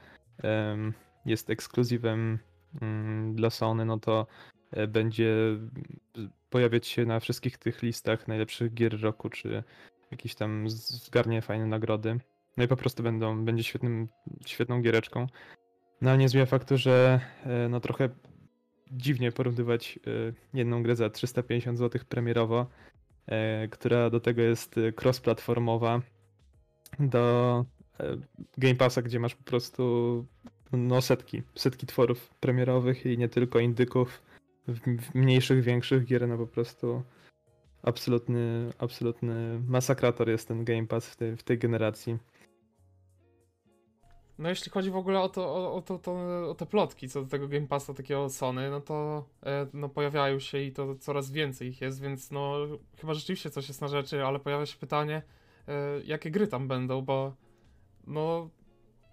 jest 1.26 1.50
ekskluzywem 1.50 2.40
mm, 2.82 3.36
dla 3.36 3.50
Sony, 3.50 3.86
no 3.86 4.00
to 4.00 4.28
e, 4.72 4.88
będzie 4.88 5.36
pojawiać 6.50 6.88
się 6.88 7.06
na 7.06 7.20
wszystkich 7.20 7.58
tych 7.58 7.82
listach 7.82 8.28
najlepszych 8.28 8.74
gier 8.74 9.02
roku, 9.02 9.30
czy 9.30 9.64
jakieś 10.12 10.36
tam 10.36 10.70
zgarnie 10.70 11.42
fajne 11.42 11.66
nagrody. 11.66 12.20
No 12.60 12.66
i 12.66 12.68
po 12.68 12.76
prostu 12.76 13.04
będą, 13.04 13.46
będzie 13.46 13.64
świetnym, 13.64 14.08
świetną 14.46 14.82
giereczką. 14.82 15.28
No 16.02 16.10
ale 16.10 16.20
nie 16.20 16.30
zmienia 16.30 16.46
faktu, 16.46 16.78
że 16.78 17.20
e, 17.44 17.70
no 17.70 17.80
trochę 17.80 18.10
dziwnie 18.92 19.32
porównywać 19.32 20.00
e, 20.08 20.58
jedną 20.58 20.84
grę 20.84 20.96
za 20.96 21.10
350 21.10 21.78
zł 21.78 22.02
premierowo, 22.10 22.66
e, 23.28 23.68
która 23.68 24.10
do 24.10 24.20
tego 24.20 24.42
jest 24.42 24.76
cross-platformowa, 25.02 26.02
do 27.00 27.66
Game 28.58 28.76
Passa, 28.76 29.02
gdzie 29.02 29.20
masz 29.20 29.36
po 29.36 29.44
prostu 29.44 30.26
no 30.72 31.02
setki, 31.02 31.42
setki 31.56 31.88
tworów 31.88 32.30
premierowych 32.40 33.06
i 33.06 33.18
nie 33.18 33.30
tylko 33.30 33.60
indyków, 33.60 34.22
w 34.68 35.16
mniejszych, 35.16 35.64
większych 35.64 36.06
gier, 36.06 36.28
no 36.28 36.38
po 36.38 36.48
prostu 36.48 37.04
absolutny, 37.84 38.70
absolutny 38.78 39.60
masakrator 39.68 40.30
jest 40.30 40.48
ten 40.48 40.66
Game 40.66 40.88
Pass 40.88 41.10
w 41.10 41.16
tej, 41.16 41.38
w 41.38 41.44
tej 41.44 41.58
generacji. 41.58 42.18
No 44.40 44.50
jeśli 44.50 44.72
chodzi 44.72 44.92
w 44.92 44.96
ogóle 44.96 45.20
o, 45.20 45.30
to, 45.30 45.56
o, 45.56 45.74
o, 45.74 45.82
to, 45.82 46.00
to, 46.00 46.12
o 46.50 46.56
te 46.56 46.66
plotki 46.66 47.10
co 47.10 47.22
do 47.22 47.28
tego 47.28 47.48
Game 47.48 47.68
Passa 47.68 47.94
takiego 47.94 48.30
Sony, 48.30 48.70
no 48.70 48.82
to 48.82 49.26
e, 49.44 49.68
no 49.74 49.90
pojawiają 49.90 50.40
się 50.40 50.62
i 50.62 50.72
to 50.72 50.96
coraz 50.96 51.32
więcej 51.32 51.68
ich 51.68 51.82
jest, 51.82 52.02
więc 52.02 52.32
no 52.32 52.56
chyba 52.98 53.14
rzeczywiście 53.14 53.50
coś 53.50 53.68
jest 53.68 53.82
na 53.82 53.88
rzeczy, 53.88 54.26
ale 54.26 54.40
pojawia 54.40 54.66
się 54.66 54.78
pytanie, 54.78 55.22
e, 55.68 56.02
jakie 56.06 56.32
gry 56.32 56.48
tam 56.48 56.68
będą, 56.68 57.02
bo 57.02 57.36
no 58.08 58.50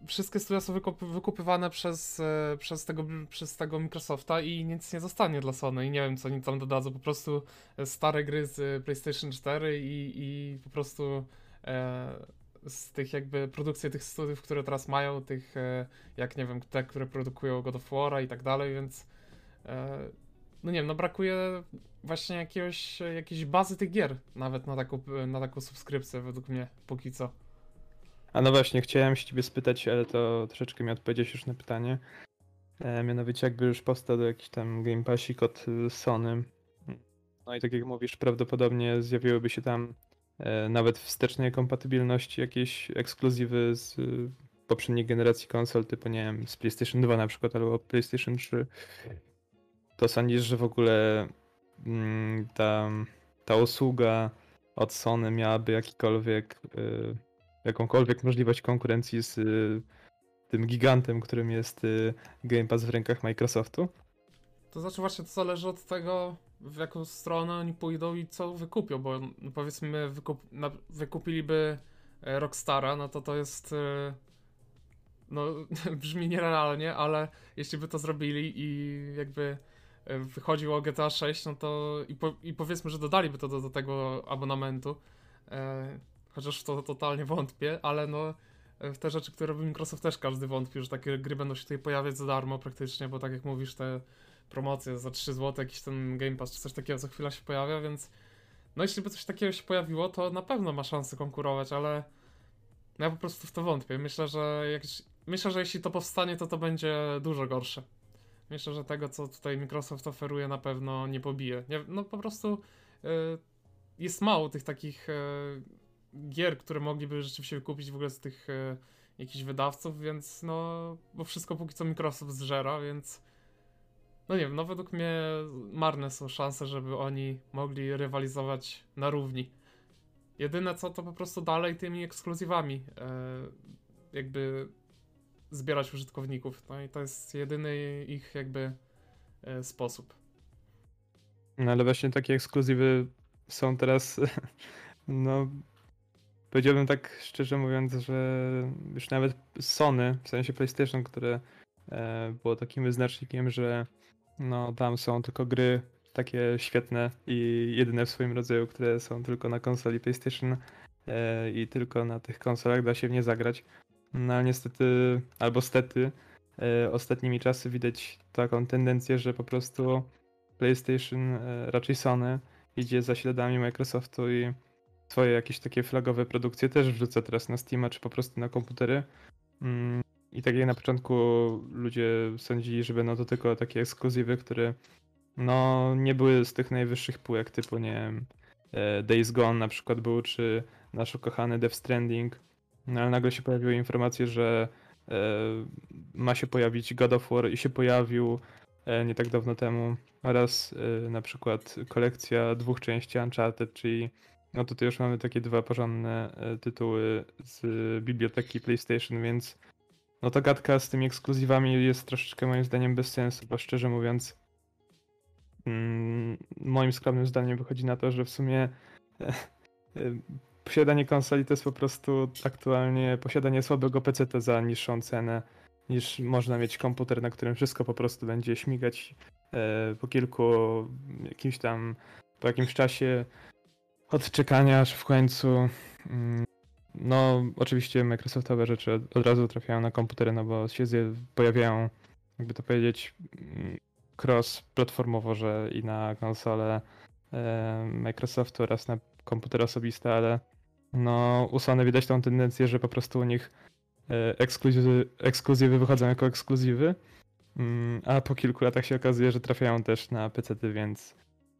wszystkie 0.06 0.40
studia 0.40 0.60
są 0.60 0.72
wykup 0.72 1.04
wykupywane 1.04 1.70
przez, 1.70 2.20
e, 2.20 2.56
przez, 2.58 2.84
tego, 2.84 3.04
przez 3.28 3.56
tego 3.56 3.78
Microsofta 3.78 4.40
i 4.40 4.64
nic 4.64 4.92
nie 4.92 5.00
zostanie 5.00 5.40
dla 5.40 5.52
Sony 5.52 5.86
i 5.86 5.90
nie 5.90 6.00
wiem 6.00 6.16
co 6.16 6.28
oni 6.28 6.42
tam 6.42 6.58
dodadzą, 6.58 6.92
po 6.92 6.98
prostu 6.98 7.42
stare 7.84 8.24
gry 8.24 8.46
z 8.46 8.84
PlayStation 8.84 9.32
4 9.32 9.78
i, 9.78 10.12
i 10.14 10.58
po 10.64 10.70
prostu 10.70 11.24
e, 11.64 12.26
z 12.68 12.90
tych 12.90 13.12
jakby 13.12 13.48
produkcji 13.48 13.90
tych 13.90 14.04
studiów, 14.04 14.42
które 14.42 14.64
teraz 14.64 14.88
mają, 14.88 15.24
tych 15.24 15.56
e, 15.56 15.86
jak 16.16 16.36
nie 16.36 16.46
wiem, 16.46 16.60
te, 16.60 16.84
które 16.84 17.06
produkują 17.06 17.62
God 17.62 17.76
of 17.76 17.90
War 17.90 18.22
i 18.22 18.28
tak 18.28 18.42
dalej, 18.42 18.74
więc 18.74 19.06
e, 19.66 19.98
no 20.62 20.70
nie 20.70 20.78
wiem, 20.78 20.86
no 20.86 20.94
brakuje 20.94 21.62
właśnie 22.04 22.36
jakiegoś, 22.36 23.00
jakiejś 23.00 23.44
bazy 23.44 23.76
tych 23.76 23.90
gier 23.90 24.16
nawet 24.36 24.66
na 24.66 24.76
taką, 24.76 25.00
na 25.26 25.40
taką 25.40 25.60
subskrypcję 25.60 26.20
według 26.20 26.48
mnie, 26.48 26.66
póki 26.86 27.12
co. 27.12 27.32
A 28.32 28.40
no 28.40 28.50
właśnie, 28.50 28.82
chciałem 28.82 29.16
się 29.16 29.26
ciebie 29.26 29.42
spytać, 29.42 29.88
ale 29.88 30.04
to 30.04 30.46
troszeczkę 30.46 30.84
mi 30.84 30.90
odpowiedziałeś 30.90 31.34
już 31.34 31.46
na 31.46 31.54
pytanie. 31.54 31.98
E, 32.80 33.02
mianowicie 33.02 33.46
jakby 33.46 33.66
już 33.66 33.82
powstał 33.82 34.20
jakiś 34.20 34.48
tam 34.48 34.82
Game 34.82 35.04
Passik 35.04 35.42
od 35.42 35.66
Sony. 35.88 36.42
No 37.46 37.54
i 37.54 37.60
tak 37.60 37.72
jak 37.72 37.84
mówisz, 37.84 38.16
prawdopodobnie 38.16 39.02
zjawiłyby 39.02 39.50
się 39.50 39.62
tam 39.62 39.94
E, 39.94 40.05
nawet 40.68 40.98
wstecznej 40.98 41.52
kompatybilności 41.52 42.40
jakieś 42.40 42.90
ekskluzywy 42.94 43.76
z 43.76 43.98
y, 43.98 44.30
poprzedniej 44.66 45.06
generacji 45.06 45.48
konsol, 45.48 45.84
typu 45.84 46.08
nie 46.08 46.24
wiem, 46.24 46.48
z 46.48 46.56
PlayStation 46.56 47.00
2 47.00 47.16
na 47.16 47.26
przykład, 47.26 47.56
albo 47.56 47.78
PlayStation 47.78 48.36
3, 48.36 48.66
to 49.96 50.08
sądzisz, 50.08 50.42
że 50.42 50.56
w 50.56 50.62
ogóle 50.62 51.28
mm, 51.86 52.48
ta, 52.54 52.90
ta 53.44 53.56
usługa 53.56 54.30
od 54.76 54.92
Sony 54.92 55.30
miałaby 55.30 55.72
jakikolwiek, 55.72 56.60
y, 56.78 57.16
jakąkolwiek 57.64 58.24
możliwość 58.24 58.62
konkurencji 58.62 59.22
z 59.22 59.38
y, 59.38 59.82
tym 60.48 60.66
gigantem, 60.66 61.20
którym 61.20 61.50
jest 61.50 61.80
Game 62.44 62.64
Pass 62.64 62.84
w 62.84 62.90
rękach 62.90 63.22
Microsoftu? 63.22 63.88
To 64.70 64.80
znaczy 64.80 65.00
właśnie 65.00 65.24
to 65.24 65.30
zależy 65.30 65.68
od 65.68 65.86
tego, 65.86 66.36
w 66.60 66.76
jaką 66.76 67.04
stronę 67.04 67.54
oni 67.54 67.74
pójdą 67.74 68.14
i 68.14 68.26
co 68.26 68.54
wykupią, 68.54 68.98
bo 68.98 69.20
no 69.38 69.50
powiedzmy 69.54 70.10
wykup, 70.10 70.52
na, 70.52 70.70
wykupiliby 70.90 71.78
e, 72.22 72.40
Rockstara, 72.40 72.96
no 72.96 73.08
to 73.08 73.20
to 73.20 73.36
jest 73.36 73.72
e, 73.72 74.14
no 75.30 75.46
brzmi 76.02 76.28
nierealnie, 76.28 76.94
ale 76.94 77.28
jeśli 77.56 77.78
by 77.78 77.88
to 77.88 77.98
zrobili 77.98 78.52
i 78.56 78.98
jakby 79.16 79.58
e, 80.04 80.18
wychodziło 80.18 80.82
GTA 80.82 81.10
6, 81.10 81.44
no 81.44 81.54
to 81.54 81.98
i, 82.08 82.14
po, 82.14 82.34
i 82.42 82.54
powiedzmy, 82.54 82.90
że 82.90 82.98
dodaliby 82.98 83.38
to 83.38 83.48
do, 83.48 83.60
do 83.60 83.70
tego 83.70 84.24
abonamentu, 84.28 84.96
e, 85.48 85.98
chociaż 86.28 86.62
to 86.62 86.82
totalnie 86.82 87.24
wątpię, 87.24 87.78
ale 87.82 88.06
no 88.06 88.34
w 88.80 88.98
te 88.98 89.10
rzeczy, 89.10 89.32
które 89.32 89.46
robi 89.46 89.66
Microsoft 89.66 90.02
też 90.02 90.18
każdy 90.18 90.46
wątpi, 90.46 90.82
że 90.82 90.88
takie 90.88 91.18
gry 91.18 91.36
będą 91.36 91.54
się 91.54 91.62
tutaj 91.62 91.78
pojawiać 91.78 92.16
za 92.16 92.26
darmo 92.26 92.58
praktycznie, 92.58 93.08
bo 93.08 93.18
tak 93.18 93.32
jak 93.32 93.44
mówisz, 93.44 93.74
te 93.74 94.00
promocję 94.50 94.98
za 94.98 95.10
3 95.10 95.34
zł, 95.34 95.64
jakiś 95.64 95.82
ten 95.82 96.18
Game 96.18 96.36
Pass 96.36 96.52
czy 96.52 96.60
coś 96.60 96.72
takiego 96.72 96.98
co 96.98 97.08
chwila 97.08 97.30
się 97.30 97.42
pojawia, 97.42 97.80
więc 97.80 98.10
no 98.76 98.84
jeśli 98.84 99.02
by 99.02 99.10
coś 99.10 99.24
takiego 99.24 99.52
się 99.52 99.62
pojawiło, 99.62 100.08
to 100.08 100.30
na 100.30 100.42
pewno 100.42 100.72
ma 100.72 100.84
szansę 100.84 101.16
konkurować, 101.16 101.72
ale 101.72 102.04
no 102.98 103.04
ja 103.04 103.10
po 103.10 103.16
prostu 103.16 103.46
w 103.46 103.52
to 103.52 103.62
wątpię. 103.62 103.98
Myślę, 103.98 104.28
że 104.28 104.64
jak, 104.72 104.82
myślę, 105.26 105.50
że 105.50 105.60
jeśli 105.60 105.80
to 105.80 105.90
powstanie, 105.90 106.36
to 106.36 106.46
to 106.46 106.58
będzie 106.58 106.96
dużo 107.20 107.46
gorsze. 107.46 107.82
Myślę, 108.50 108.74
że 108.74 108.84
tego, 108.84 109.08
co 109.08 109.28
tutaj 109.28 109.58
Microsoft 109.58 110.06
oferuje, 110.06 110.48
na 110.48 110.58
pewno 110.58 111.06
nie 111.06 111.20
pobije. 111.20 111.64
Nie, 111.68 111.84
no 111.88 112.04
po 112.04 112.18
prostu 112.18 112.60
y, 113.04 113.08
jest 113.98 114.22
mało 114.22 114.48
tych 114.48 114.62
takich 114.62 115.08
y, 115.08 115.62
gier, 116.28 116.58
które 116.58 116.80
mogliby 116.80 117.22
rzeczywiście 117.22 117.56
wykupić 117.56 117.90
w 117.90 117.94
ogóle 117.94 118.10
z 118.10 118.20
tych 118.20 118.48
y, 118.48 118.76
jakichś 119.18 119.44
wydawców, 119.44 120.00
więc 120.00 120.42
no, 120.42 120.96
bo 121.14 121.24
wszystko 121.24 121.56
póki 121.56 121.74
co 121.74 121.84
Microsoft 121.84 122.32
zżera, 122.32 122.80
więc 122.80 123.22
no 124.28 124.34
nie 124.34 124.40
wiem, 124.40 124.54
no 124.54 124.64
według 124.64 124.92
mnie 124.92 125.22
marne 125.72 126.10
są 126.10 126.28
szanse, 126.28 126.66
żeby 126.66 126.96
oni 126.96 127.40
mogli 127.52 127.96
rywalizować 127.96 128.84
na 128.96 129.10
równi. 129.10 129.50
Jedyne 130.38 130.74
co 130.74 130.90
to 130.90 131.02
po 131.02 131.12
prostu 131.12 131.40
dalej 131.40 131.76
tymi 131.76 132.04
ekskluzywami 132.04 132.84
e, 132.98 133.08
jakby 134.12 134.68
zbierać 135.50 135.94
użytkowników. 135.94 136.62
No 136.68 136.82
i 136.82 136.88
to 136.88 137.00
jest 137.00 137.34
jedyny 137.34 138.04
ich 138.08 138.34
jakby 138.34 138.72
e, 139.42 139.62
sposób. 139.62 140.14
No 141.58 141.72
ale 141.72 141.84
właśnie 141.84 142.10
takie 142.10 142.34
ekskluzywy 142.34 143.06
są 143.48 143.76
teraz, 143.76 144.20
no 145.08 145.50
powiedziałbym 146.50 146.86
tak 146.86 147.18
szczerze 147.20 147.58
mówiąc, 147.58 147.94
że 147.94 148.40
już 148.94 149.10
nawet 149.10 149.36
Sony, 149.60 150.18
w 150.22 150.28
sensie 150.28 150.52
PlayStation, 150.52 151.04
które 151.04 151.40
e, 151.92 152.34
było 152.42 152.56
takim 152.56 152.84
wyznacznikiem, 152.84 153.50
że 153.50 153.86
no, 154.38 154.72
tam 154.72 154.98
są 154.98 155.22
tylko 155.22 155.46
gry 155.46 155.82
takie 156.12 156.54
świetne 156.56 157.10
i 157.26 157.72
jedyne 157.76 158.06
w 158.06 158.10
swoim 158.10 158.32
rodzaju, 158.32 158.66
które 158.66 159.00
są 159.00 159.22
tylko 159.22 159.48
na 159.48 159.60
konsoli 159.60 160.00
PlayStation 160.00 160.56
e, 161.06 161.50
i 161.50 161.68
tylko 161.68 162.04
na 162.04 162.20
tych 162.20 162.38
konsolach 162.38 162.82
da 162.82 162.94
się 162.94 163.08
w 163.08 163.10
nie 163.10 163.22
zagrać. 163.22 163.64
No 164.14 164.34
ale 164.34 164.44
niestety, 164.44 164.84
albo 165.38 165.60
stety, 165.60 166.12
e, 166.62 166.92
ostatnimi 166.92 167.40
czasy 167.40 167.70
widać 167.70 168.18
taką 168.32 168.66
tendencję, 168.66 169.18
że 169.18 169.34
po 169.34 169.44
prostu 169.44 170.02
PlayStation, 170.58 171.34
e, 171.34 171.70
raczej 171.70 171.94
Sony, 171.94 172.38
idzie 172.76 173.02
za 173.02 173.14
śladami 173.14 173.58
Microsoftu 173.58 174.30
i 174.30 174.52
swoje 175.08 175.32
jakieś 175.32 175.58
takie 175.58 175.82
flagowe 175.82 176.26
produkcje 176.26 176.68
też 176.68 176.92
wrzuca 176.92 177.22
teraz 177.22 177.48
na 177.48 177.56
Steama 177.56 177.90
czy 177.90 178.00
po 178.00 178.10
prostu 178.10 178.40
na 178.40 178.48
komputery. 178.48 179.02
I 180.32 180.42
tak 180.42 180.54
jak 180.54 180.66
na 180.66 180.74
początku 180.74 181.14
ludzie 181.72 182.08
sądzili, 182.38 182.84
że 182.84 182.94
będą 182.94 183.16
to 183.16 183.24
tylko 183.24 183.56
takie 183.56 183.80
ekskluzywy, 183.80 184.36
które 184.36 184.74
no 185.36 185.94
nie 185.94 186.14
były 186.14 186.44
z 186.44 186.52
tych 186.52 186.70
najwyższych 186.70 187.18
półek 187.18 187.50
typu, 187.50 187.78
nie 187.78 187.92
wiem, 187.92 188.26
e, 188.72 189.02
Days 189.02 189.30
Gone 189.30 189.58
na 189.58 189.68
przykład 189.68 190.00
był, 190.00 190.22
czy 190.22 190.62
nasz 190.92 191.14
ukochany 191.14 191.58
Death 191.58 191.74
Stranding. 191.74 192.40
No 192.86 193.00
ale 193.00 193.10
nagle 193.10 193.32
się 193.32 193.42
pojawiły 193.42 193.74
informacje, 193.74 194.26
że 194.26 194.68
e, 195.08 195.14
ma 196.14 196.34
się 196.34 196.46
pojawić 196.46 196.94
God 196.94 197.12
of 197.12 197.30
War 197.30 197.50
i 197.50 197.56
się 197.56 197.68
pojawił 197.68 198.40
e, 198.86 199.04
nie 199.04 199.14
tak 199.14 199.28
dawno 199.28 199.54
temu 199.54 199.96
oraz 200.22 200.74
na 201.10 201.22
przykład 201.22 201.76
kolekcja 201.88 202.54
dwóch 202.54 202.80
części 202.80 203.18
Uncharted, 203.18 203.72
czyli 203.72 204.10
no 204.56 204.64
tutaj 204.64 204.86
już 204.86 204.98
mamy 204.98 205.18
takie 205.18 205.40
dwa 205.40 205.62
porządne 205.62 206.34
e, 206.36 206.58
tytuły 206.58 207.24
z 207.44 207.64
biblioteki 208.04 208.60
PlayStation, 208.60 209.22
więc 209.22 209.58
no 210.26 210.30
ta 210.30 210.40
gadka 210.40 210.78
z 210.78 210.88
tymi 210.88 211.06
ekskluzywami 211.06 211.84
jest 211.84 212.06
troszeczkę 212.06 212.46
moim 212.46 212.64
zdaniem 212.64 212.94
bez 212.94 213.12
sensu, 213.12 213.46
bo 213.46 213.58
szczerze 213.58 213.88
mówiąc 213.88 214.38
mm, 215.66 216.36
moim 216.60 216.92
skromnym 216.92 217.26
zdaniem 217.26 217.58
wychodzi 217.58 217.84
na 217.84 217.96
to, 217.96 218.10
że 218.10 218.24
w 218.24 218.30
sumie 218.30 218.68
e, 219.20 219.26
e, 219.26 219.32
posiadanie 220.64 221.04
konsoli 221.04 221.44
to 221.44 221.52
jest 221.52 221.64
po 221.64 221.72
prostu 221.72 222.30
aktualnie 222.44 223.18
posiadanie 223.20 223.62
słabego 223.62 224.00
PC 224.00 224.26
za 224.34 224.60
niższą 224.60 225.02
cenę 225.02 225.42
niż 225.88 226.18
można 226.18 226.58
mieć 226.58 226.78
komputer, 226.78 227.22
na 227.22 227.30
którym 227.30 227.54
wszystko 227.54 227.84
po 227.84 227.94
prostu 227.94 228.26
będzie 228.26 228.56
śmigać 228.56 229.14
po 230.00 230.08
kilku 230.08 230.52
jakimś 231.24 231.58
tam 231.58 231.96
po 232.40 232.48
jakimś 232.48 232.74
czasie 232.74 233.24
odczekania, 234.10 234.80
aż 234.80 234.92
w 234.92 235.04
końcu. 235.04 235.68
Mm, 236.10 236.45
no, 236.96 237.44
oczywiście 237.56 238.04
Microsoftowe 238.04 238.66
rzeczy 238.66 239.00
od 239.14 239.26
razu 239.26 239.48
trafiają 239.48 239.80
na 239.80 239.90
komputery, 239.90 240.32
no 240.32 240.44
bo 240.44 240.68
się 240.68 240.84
pojawiają, 241.34 241.88
jakby 242.38 242.54
to 242.54 242.62
powiedzieć, 242.62 243.14
mm, 243.38 243.76
cross-platformowo, 244.16 245.34
że 245.34 245.68
i 245.72 245.84
na 245.84 246.14
konsole 246.20 246.80
e, 247.32 247.90
Microsoftu 247.92 248.62
oraz 248.62 248.88
na 248.88 248.98
komputery 249.24 249.64
osobiste, 249.64 250.14
ale 250.14 250.40
no, 250.92 251.48
u 251.52 251.58
Sony 251.58 251.84
widać 251.84 252.06
tą 252.06 252.22
tendencję, 252.22 252.68
że 252.68 252.78
po 252.78 252.88
prostu 252.88 253.18
u 253.18 253.24
nich 253.24 253.50
e, 254.10 254.38
ekskluzywy, 254.38 255.08
ekskluzywy 255.18 255.78
wychodzą 255.78 256.08
jako 256.08 256.26
ekskluzywy, 256.26 256.94
mm, 257.56 258.02
a 258.04 258.20
po 258.20 258.34
kilku 258.34 258.64
latach 258.64 258.86
się 258.86 258.96
okazuje, 258.96 259.32
że 259.32 259.40
trafiają 259.40 259.82
też 259.82 260.10
na 260.10 260.30
PC, 260.30 260.54
więc, 260.72 261.14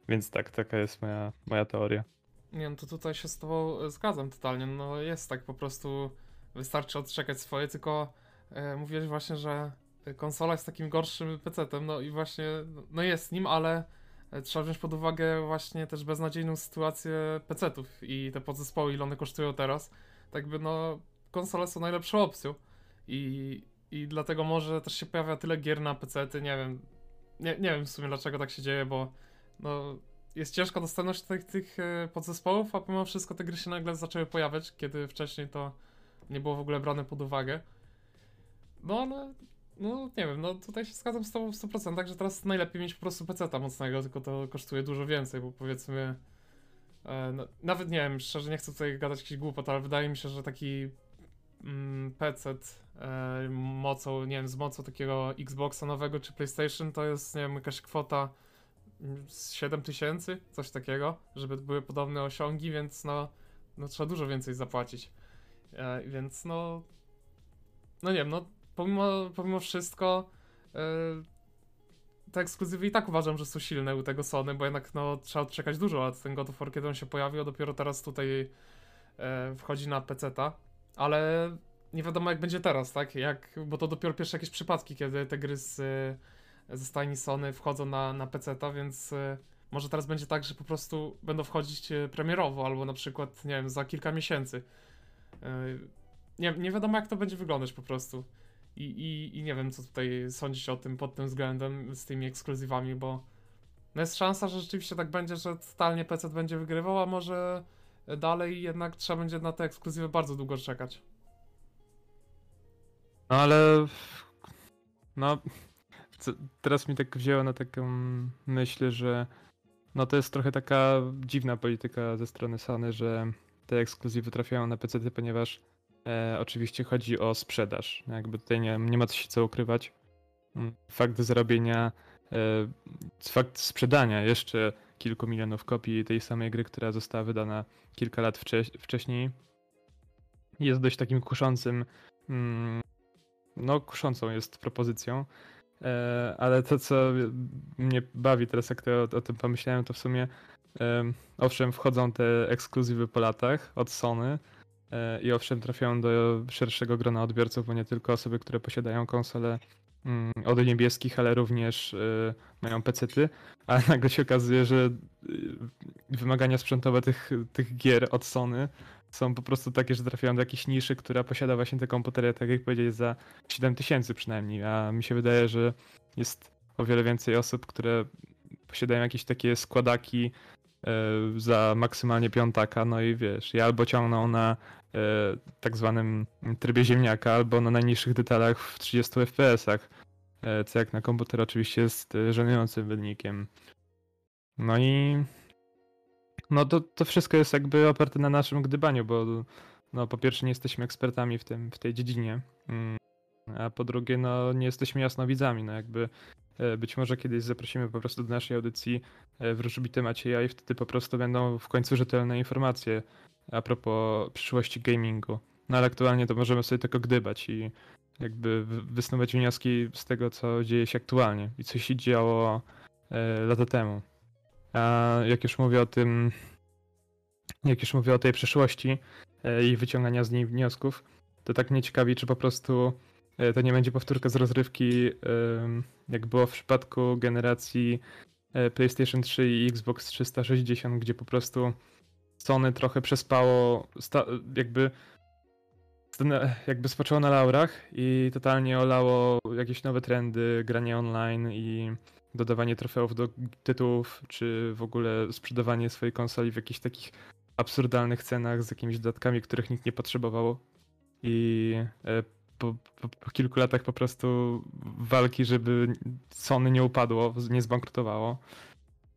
więc 0.09 0.31
tak, 0.31 0.51
taka 0.51 0.79
jest 0.79 1.03
moja, 1.03 1.33
moja 1.47 1.65
teoria. 1.65 2.16
Nie 2.53 2.71
no, 2.71 2.77
to 2.77 2.87
tutaj 2.87 3.15
się 3.15 3.29
z 3.29 3.39
tobą 3.39 3.81
e, 3.81 3.91
zgadzam 3.91 4.31
totalnie. 4.31 4.67
No 4.67 4.97
jest 4.97 5.29
tak 5.29 5.45
po 5.45 5.55
prostu, 5.55 6.11
wystarczy 6.55 6.99
odczekać 6.99 7.41
swoje, 7.41 7.69
tylko 7.69 8.13
e, 8.51 8.77
mówiłeś 8.77 9.07
właśnie, 9.07 9.37
że 9.37 9.73
konsola 10.17 10.53
jest 10.53 10.67
takim 10.67 10.89
gorszym 10.89 11.39
PC-tem, 11.39 11.87
no 11.87 12.01
i 12.01 12.11
właśnie, 12.11 12.45
no 12.91 13.03
jest 13.03 13.33
nim, 13.33 13.47
ale 13.47 13.85
e, 14.31 14.43
trzeba 14.43 14.63
wziąć 14.63 14.79
pod 14.79 14.93
uwagę 14.93 15.47
właśnie 15.47 15.87
też 15.87 16.05
beznadziejną 16.05 16.57
sytuację 16.57 17.13
PC-ów 17.47 17.89
i 18.03 18.31
te 18.33 18.41
podzespoły, 18.41 18.95
ile 18.95 19.05
one 19.05 19.17
kosztują 19.17 19.55
teraz. 19.55 19.91
Tak 20.31 20.47
by 20.47 20.59
no, 20.59 21.01
konsole 21.31 21.67
są 21.67 21.81
najlepszą 21.81 22.23
opcją 22.23 22.55
i, 23.09 23.63
i 23.91 24.09
dlatego 24.09 24.45
może 24.45 24.81
też 24.81 24.95
się 24.95 25.07
pojawia 25.07 25.37
tyle 25.37 25.57
gier 25.57 25.81
na 25.81 25.95
PC-ty, 25.95 26.43
nie 26.43 26.57
wiem, 26.57 26.81
nie, 27.41 27.59
nie 27.59 27.71
wiem 27.71 27.87
w 27.87 27.91
sumie 27.91 28.09
dlaczego 28.09 28.39
tak 28.39 28.51
się 28.51 28.63
dzieje, 28.63 28.87
bo 28.87 29.13
no 29.61 29.99
jest 30.37 30.55
ciężka 30.55 30.81
dostępność 30.81 31.23
tych, 31.23 31.45
tych 31.45 31.79
e, 31.79 32.09
podzespołów, 32.09 32.75
a 32.75 32.81
pomimo 32.81 33.05
wszystko 33.05 33.35
te 33.35 33.45
gry 33.45 33.57
się 33.57 33.71
nagle 33.71 33.97
zaczęły 33.97 34.27
pojawiać, 34.27 34.73
kiedy 34.77 35.09
wcześniej 35.09 35.49
to 35.49 35.73
nie 36.31 36.41
było 36.41 36.57
w 36.57 36.61
ogóle 36.61 36.81
brane 36.81 37.05
pod 37.05 37.21
uwagę. 37.21 37.61
No 38.83 39.01
ale, 39.01 39.35
no 39.77 40.11
nie 40.17 40.27
wiem, 40.27 40.41
no 40.41 40.55
tutaj 40.55 40.87
się 40.87 40.95
zgadzam 40.95 41.25
z 41.25 41.33
tobą 41.33 41.53
w 41.53 41.57
100%, 41.57 42.07
że 42.07 42.17
teraz 42.17 42.45
najlepiej 42.45 42.83
mieć 42.83 42.95
po 42.95 43.01
prostu 43.01 43.27
PC-ta 43.27 43.59
mocnego, 43.59 44.03
tylko 44.03 44.21
to 44.21 44.49
kosztuje 44.49 44.83
dużo 44.83 45.07
więcej, 45.07 45.41
bo 45.41 45.53
powiedzmy, 45.53 46.15
e, 47.05 47.33
no, 47.33 47.49
nawet 47.63 47.91
nie 47.91 47.99
wiem, 47.99 48.21
szczerze 48.21 48.51
nie 48.51 48.59
chcę 48.59 48.73
tutaj 48.73 48.99
gadać 48.99 49.21
jakiś 49.21 49.39
głupot, 49.39 49.69
ale 49.69 49.81
wydaje 49.81 50.09
mi 50.09 50.17
się, 50.17 50.29
że 50.29 50.43
taki 50.43 50.89
mm, 51.65 52.15
PC 52.19 52.55
e, 53.01 53.49
mocą, 53.51 54.25
nie 54.25 54.37
wiem, 54.37 54.49
z 54.49 54.57
mocą 54.57 54.83
takiego 54.83 55.35
Xboxa 55.39 55.87
nowego 55.87 56.21
czy 56.21 56.33
PlayStation 56.33 56.93
to 56.93 57.05
jest, 57.05 57.35
nie 57.35 57.43
wiem, 57.43 57.55
jakaś 57.55 57.81
kwota 57.81 58.29
7 59.29 59.83
tysięcy, 59.83 60.41
coś 60.53 60.71
takiego, 60.71 61.19
żeby 61.37 61.57
były 61.57 61.83
podobne 61.83 62.23
osiągi, 62.23 62.71
więc 62.71 63.05
no, 63.05 63.29
no 63.79 63.89
trzeba 63.89 64.09
dużo 64.09 64.27
więcej 64.27 64.55
zapłacić. 64.55 65.13
E, 65.73 66.03
więc 66.03 66.45
no, 66.45 66.83
no 68.03 68.11
nie 68.11 68.17
wiem, 68.17 68.31
no 68.31 68.47
pomimo, 68.75 69.31
pomimo 69.35 69.61
wszystko 69.61 70.31
e, 70.75 70.79
te 72.33 72.41
ekskluzywy 72.41 72.87
i 72.87 72.91
tak 72.91 73.09
uważam, 73.09 73.39
że 73.39 73.47
są 73.47 73.59
silne 73.59 73.97
u 73.97 74.03
tego 74.03 74.25
Sony, 74.25 74.55
bo 74.55 74.65
jednak 74.65 74.95
no 74.95 75.17
trzeba 75.17 75.43
odczekać 75.43 75.79
dużo 75.79 75.99
lat. 75.99 76.23
Ten 76.23 76.35
God 76.35 76.51
of 76.51 76.59
War, 76.59 76.73
kiedy 76.73 76.89
on 76.89 76.95
się 76.95 77.07
pojawił, 77.07 77.45
dopiero 77.45 77.75
teraz 77.75 78.03
tutaj 78.03 78.51
e, 79.19 79.55
wchodzi 79.59 79.89
na 79.89 80.01
PC-ta, 80.01 80.53
ale 80.97 81.51
nie 81.93 82.03
wiadomo 82.03 82.31
jak 82.31 82.41
będzie 82.41 82.61
teraz, 82.61 82.93
tak? 82.93 83.15
Jak, 83.15 83.51
bo 83.67 83.79
to 83.79 83.89
dopiero 83.89 84.15
pierwsze 84.15 84.37
jakieś 84.37 84.51
przypadki, 84.51 84.97
kiedy 84.97 85.27
te 85.27 85.39
gry 85.39 85.57
z 85.57 85.81
ze 86.69 86.85
stajni 86.85 87.17
Sony 87.17 87.53
wchodzą 87.53 87.87
na, 87.87 88.13
na 88.13 88.27
PC-ta, 88.27 88.73
więc 88.73 89.13
y, 89.13 89.39
może 89.71 89.89
teraz 89.89 90.07
będzie 90.07 90.27
tak, 90.27 90.45
że 90.45 90.55
po 90.55 90.65
prostu 90.65 91.17
będą 91.23 91.45
wchodzić 91.45 91.93
y, 91.93 92.09
premierowo, 92.13 92.67
albo 92.67 92.85
na 92.85 92.93
przykład, 92.93 93.45
nie 93.45 93.55
wiem, 93.55 93.71
za 93.71 93.85
kilka 93.85 94.13
miesięcy. 94.13 94.63
Y, 95.43 95.89
nie, 96.39 96.55
nie 96.59 96.73
wiadomo, 96.73 96.99
jak 96.99 97.09
to 97.09 97.17
będzie 97.17 97.37
wyglądać 97.37 97.73
po 97.73 97.83
prostu. 97.83 98.25
I, 98.77 98.85
i, 98.85 99.39
I 99.39 99.43
nie 99.43 99.55
wiem, 99.55 99.73
co 99.73 99.83
tutaj 99.83 100.27
sądzić 100.31 100.69
o 100.69 100.77
tym 100.77 100.97
pod 100.97 101.15
tym 101.15 101.27
względem 101.27 101.97
z 101.97 102.05
tymi 102.05 102.27
ekskluzywami, 102.27 102.95
bo 102.95 103.23
no 103.95 104.01
jest 104.01 104.17
szansa, 104.17 104.49
że 104.49 104.61
rzeczywiście 104.61 104.97
tak 104.97 105.11
będzie, 105.11 105.37
że 105.37 105.57
totalnie 105.57 106.05
PC 106.05 106.29
będzie 106.29 106.59
wygrywał, 106.59 106.99
a 106.99 107.07
może 107.07 107.65
dalej 108.19 108.63
jednak 108.63 108.97
trzeba 108.97 109.19
będzie 109.19 109.39
na 109.39 109.53
te 109.53 109.65
ekskluzywy 109.65 110.09
bardzo 110.09 110.37
długo 110.37 110.57
czekać. 110.57 111.03
No 113.31 113.37
ale. 113.37 113.87
No, 115.17 115.39
teraz 116.61 116.89
mi 116.89 116.95
tak 116.95 117.17
wzięło 117.17 117.43
na 117.45 117.53
taką 117.53 117.89
myśl, 118.47 118.91
że 118.91 119.27
no 119.95 120.07
to 120.07 120.17
jest 120.17 120.33
trochę 120.33 120.53
taka 120.53 121.01
dziwna 121.21 121.57
polityka 121.57 122.17
ze 122.17 122.27
strony 122.27 122.59
Sony, 122.59 122.93
że 122.93 123.33
te 123.67 123.79
ekskluzywy 123.79 124.31
trafiają 124.31 124.67
na 124.67 124.77
PC, 124.77 125.11
ponieważ 125.11 125.61
e, 126.07 126.37
oczywiście 126.41 126.85
chodzi 126.85 127.19
o 127.19 127.35
sprzedaż. 127.35 128.05
Jakby 128.09 128.39
tutaj 128.39 128.61
nie, 128.61 128.79
nie 128.79 128.99
ma 128.99 129.07
co 129.07 129.15
się 129.15 129.29
co 129.29 129.45
ukrywać. 129.45 129.93
Mm, 130.57 130.75
fakt 130.91 131.19
zarobienia, 131.19 131.93
e, 132.33 132.39
fakt 133.23 133.59
sprzedania 133.59 134.23
jeszcze 134.23 134.73
kilku 134.99 135.27
milionów 135.27 135.65
kopii 135.65 136.05
tej 136.05 136.21
samej 136.21 136.51
gry, 136.51 136.65
która 136.65 136.93
została 136.93 137.25
wydana 137.25 137.65
kilka 137.95 138.23
lat 138.23 138.39
wcze 138.39 138.65
wcześniej, 138.65 139.31
jest 140.61 140.81
dość 140.81 140.97
takim 140.97 141.21
kuszącym, 141.21 141.85
mm, 142.29 142.83
no 143.57 143.81
kuszącą 143.81 144.31
jest 144.31 144.59
propozycją. 144.59 145.25
E, 145.83 146.35
ale 146.39 146.63
to, 146.63 146.79
co 146.79 147.13
mnie 147.79 148.03
bawi 148.15 148.47
teraz, 148.47 148.71
jak 148.71 148.83
to, 148.83 149.03
o, 149.03 149.21
tym 149.21 149.37
pomyślałem, 149.37 149.85
to 149.85 149.93
w 149.93 149.99
sumie 149.99 150.29
owszem, 151.39 151.73
wchodzą 151.73 152.13
te 152.13 152.49
ekskluzywy 152.49 153.09
po 153.09 153.21
latach 153.21 153.73
od 153.75 153.91
Sony 153.91 154.39
e, 154.93 155.23
i 155.23 155.33
owszem, 155.33 155.61
trafiają 155.61 156.01
do 156.01 156.43
szerszego 156.51 156.97
grona 156.97 157.23
odbiorców, 157.23 157.67
bo 157.67 157.75
nie 157.75 157.85
tylko 157.85 158.13
osoby, 158.13 158.39
które 158.39 158.61
posiadają 158.61 159.07
konsole 159.07 159.59
mm, 160.07 160.33
od 160.45 160.67
niebieskich, 160.67 161.19
ale 161.19 161.35
również 161.35 161.95
e, 161.95 162.35
mają 162.63 162.83
pecety, 162.83 163.29
ale 163.67 163.83
nagle 163.89 164.11
się 164.11 164.23
okazuje, 164.23 164.65
że 164.65 164.91
wymagania 166.11 166.59
sprzętowe 166.59 167.03
tych, 167.03 167.31
tych 167.53 167.77
gier 167.77 168.09
od 168.11 168.25
Sony 168.25 168.69
są 169.11 169.35
po 169.35 169.43
prostu 169.43 169.71
takie, 169.71 169.95
że 169.95 170.05
trafiają 170.05 170.37
do 170.37 170.43
jakiejś 170.43 170.67
niszy, 170.67 170.97
która 170.97 171.25
posiada 171.25 171.57
właśnie 171.57 171.79
te 171.79 171.87
komputery, 171.87 172.35
tak 172.35 172.49
jak 172.49 172.65
powiedzieć, 172.65 172.95
za 172.95 173.17
7000 173.49 174.15
przynajmniej, 174.15 174.65
a 174.65 174.93
mi 174.93 175.03
się 175.03 175.15
wydaje, 175.15 175.49
że 175.49 175.73
jest 176.17 176.51
o 176.79 176.85
wiele 176.85 177.05
więcej 177.05 177.37
osób, 177.37 177.67
które 177.67 178.05
posiadają 178.67 179.03
jakieś 179.03 179.25
takie 179.25 179.57
składaki 179.57 180.31
e, 180.87 180.91
za 181.37 181.75
maksymalnie 181.77 182.31
piątaka, 182.31 182.85
no 182.85 183.01
i 183.01 183.17
wiesz, 183.17 183.55
ja 183.55 183.65
albo 183.65 183.87
ciągną 183.87 184.29
na 184.29 184.57
e, 184.95 184.99
tak 185.61 185.77
zwanym 185.77 186.27
trybie 186.59 186.85
ziemniaka, 186.85 187.33
albo 187.33 187.61
na 187.61 187.71
najniższych 187.71 188.15
detalach 188.15 188.59
w 188.59 188.79
30 188.79 189.13
fps-ach, 189.21 189.89
e, 190.43 190.65
co 190.65 190.79
jak 190.79 190.93
na 190.93 191.01
komputer 191.01 191.41
oczywiście 191.41 191.83
jest 191.83 192.13
żenującym 192.31 192.89
wynikiem. 192.89 193.47
No 194.59 194.79
i 194.79 195.17
no 196.51 196.65
to, 196.65 196.81
to 196.81 197.05
wszystko 197.05 197.37
jest 197.37 197.53
jakby 197.53 197.89
oparte 197.89 198.19
na 198.19 198.31
naszym 198.31 198.63
gdybaniu, 198.63 199.05
bo 199.05 199.45
no 199.93 200.07
po 200.07 200.19
pierwsze 200.19 200.47
nie 200.47 200.51
jesteśmy 200.51 200.85
ekspertami 200.85 201.39
w, 201.39 201.45
tym, 201.45 201.71
w 201.71 201.79
tej 201.79 201.95
dziedzinie, 201.95 202.41
mm, 202.69 202.97
a 203.59 203.71
po 203.71 203.85
drugie 203.85 204.19
no 204.19 204.53
nie 204.53 204.67
jesteśmy 204.67 205.01
jasnowidzami, 205.01 205.65
no 205.65 205.73
jakby 205.73 206.09
E, 206.59 206.77
Być 206.77 206.97
może 206.97 207.17
kiedyś 207.17 207.43
zaprosimy 207.43 207.89
po 207.89 208.01
prostu 208.01 208.23
do 208.23 208.29
naszej 208.29 208.57
audycji 208.57 209.03
e, 209.39 209.55
wróżbity 209.55 210.03
Macieja 210.03 210.43
i 210.43 210.49
wtedy 210.49 210.75
po 210.75 210.87
prostu 210.87 211.19
będą 211.19 211.59
w 211.59 211.69
końcu 211.69 211.97
rzetelne 211.97 212.39
informacje 212.39 213.03
a 213.53 213.63
propos 213.63 214.31
przyszłości 214.33 214.81
gamingu. 214.81 215.39
No 215.69 215.79
ale 215.79 215.87
aktualnie 215.87 216.27
to 216.27 216.35
możemy 216.35 216.63
sobie 216.63 216.79
tylko 216.79 217.01
gdybać 217.01 217.49
i 217.49 217.71
jakby 218.21 218.65
wy- 218.65 218.83
wysnuwać 218.83 219.33
wnioski 219.33 219.89
z 219.95 220.05
tego, 220.05 220.31
co 220.31 220.65
dzieje 220.65 220.87
się 220.87 220.97
aktualnie 220.97 221.51
i 221.59 221.65
co 221.65 221.79
się 221.79 221.97
działo 221.97 222.63
e, 223.11 223.41
lata 223.41 223.67
temu. 223.67 224.03
Jak 225.27 225.45
już 225.45 225.59
mówię 225.59 225.81
o 225.81 225.87
tym, 225.87 226.33
jak 227.65 227.81
już 227.81 227.95
mówię 227.95 228.15
o 228.15 228.19
tej 228.19 228.33
przeszłości 228.33 228.99
e, 229.45 229.65
i 229.65 229.77
wyciągania 229.77 230.25
z 230.25 230.31
niej 230.31 230.47
wniosków, 230.47 231.05
to 231.45 231.55
tak 231.55 231.71
mnie 231.71 231.83
ciekawi, 231.83 232.15
czy 232.15 232.27
po 232.27 232.37
prostu 232.37 232.93
e, 233.39 233.53
to 233.53 233.61
nie 233.61 233.73
będzie 233.73 233.93
powtórka 233.93 234.29
z 234.29 234.37
rozrywki, 234.37 235.11
jak 236.09 236.27
było 236.27 236.47
w 236.47 236.53
przypadku 236.53 237.17
generacji 237.17 238.01
e, 238.53 238.71
PlayStation 238.71 239.23
3 239.23 239.51
i 239.51 239.67
Xbox 239.67 240.07
360, 240.07 241.01
gdzie 241.01 241.15
po 241.15 241.25
prostu 241.25 241.73
Sony 242.39 242.73
trochę 242.73 243.01
przespało, 243.01 243.89
jakby 244.57 244.91
jakby 246.67 246.89
spoczęło 246.89 247.21
na 247.21 247.31
laurach 247.31 247.71
i 247.93 248.31
totalnie 248.33 248.79
olało 248.79 249.39
jakieś 249.57 249.83
nowe 249.83 250.01
trendy, 250.01 250.63
granie 250.67 250.99
online 250.99 251.51
i 251.53 251.93
dodawanie 252.37 252.77
trofeów 252.77 253.15
do 253.15 253.29
tytułów, 253.63 254.23
czy 254.29 254.73
w 254.75 254.83
ogóle 254.83 255.33
sprzedawanie 255.33 255.91
swojej 255.91 256.13
konsoli 256.13 256.53
w 256.53 256.57
jakichś 256.57 256.81
takich 256.81 257.13
absurdalnych 257.57 258.23
cenach 258.23 258.63
z 258.63 258.71
jakimiś 258.71 258.99
dodatkami, 258.99 259.43
których 259.43 259.71
nikt 259.71 259.87
nie 259.87 259.93
potrzebował. 259.93 260.59
I 261.23 261.75
e, 262.05 262.23
po, 262.59 262.75
po, 263.01 263.09
po 263.09 263.31
kilku 263.31 263.61
latach 263.61 263.83
po 263.83 263.93
prostu 263.93 264.63
walki, 264.99 265.45
żeby 265.45 265.93
Sony 266.31 266.71
nie 266.71 266.85
upadło, 266.85 267.35
nie 267.51 267.63
zbankrutowało, 267.63 268.39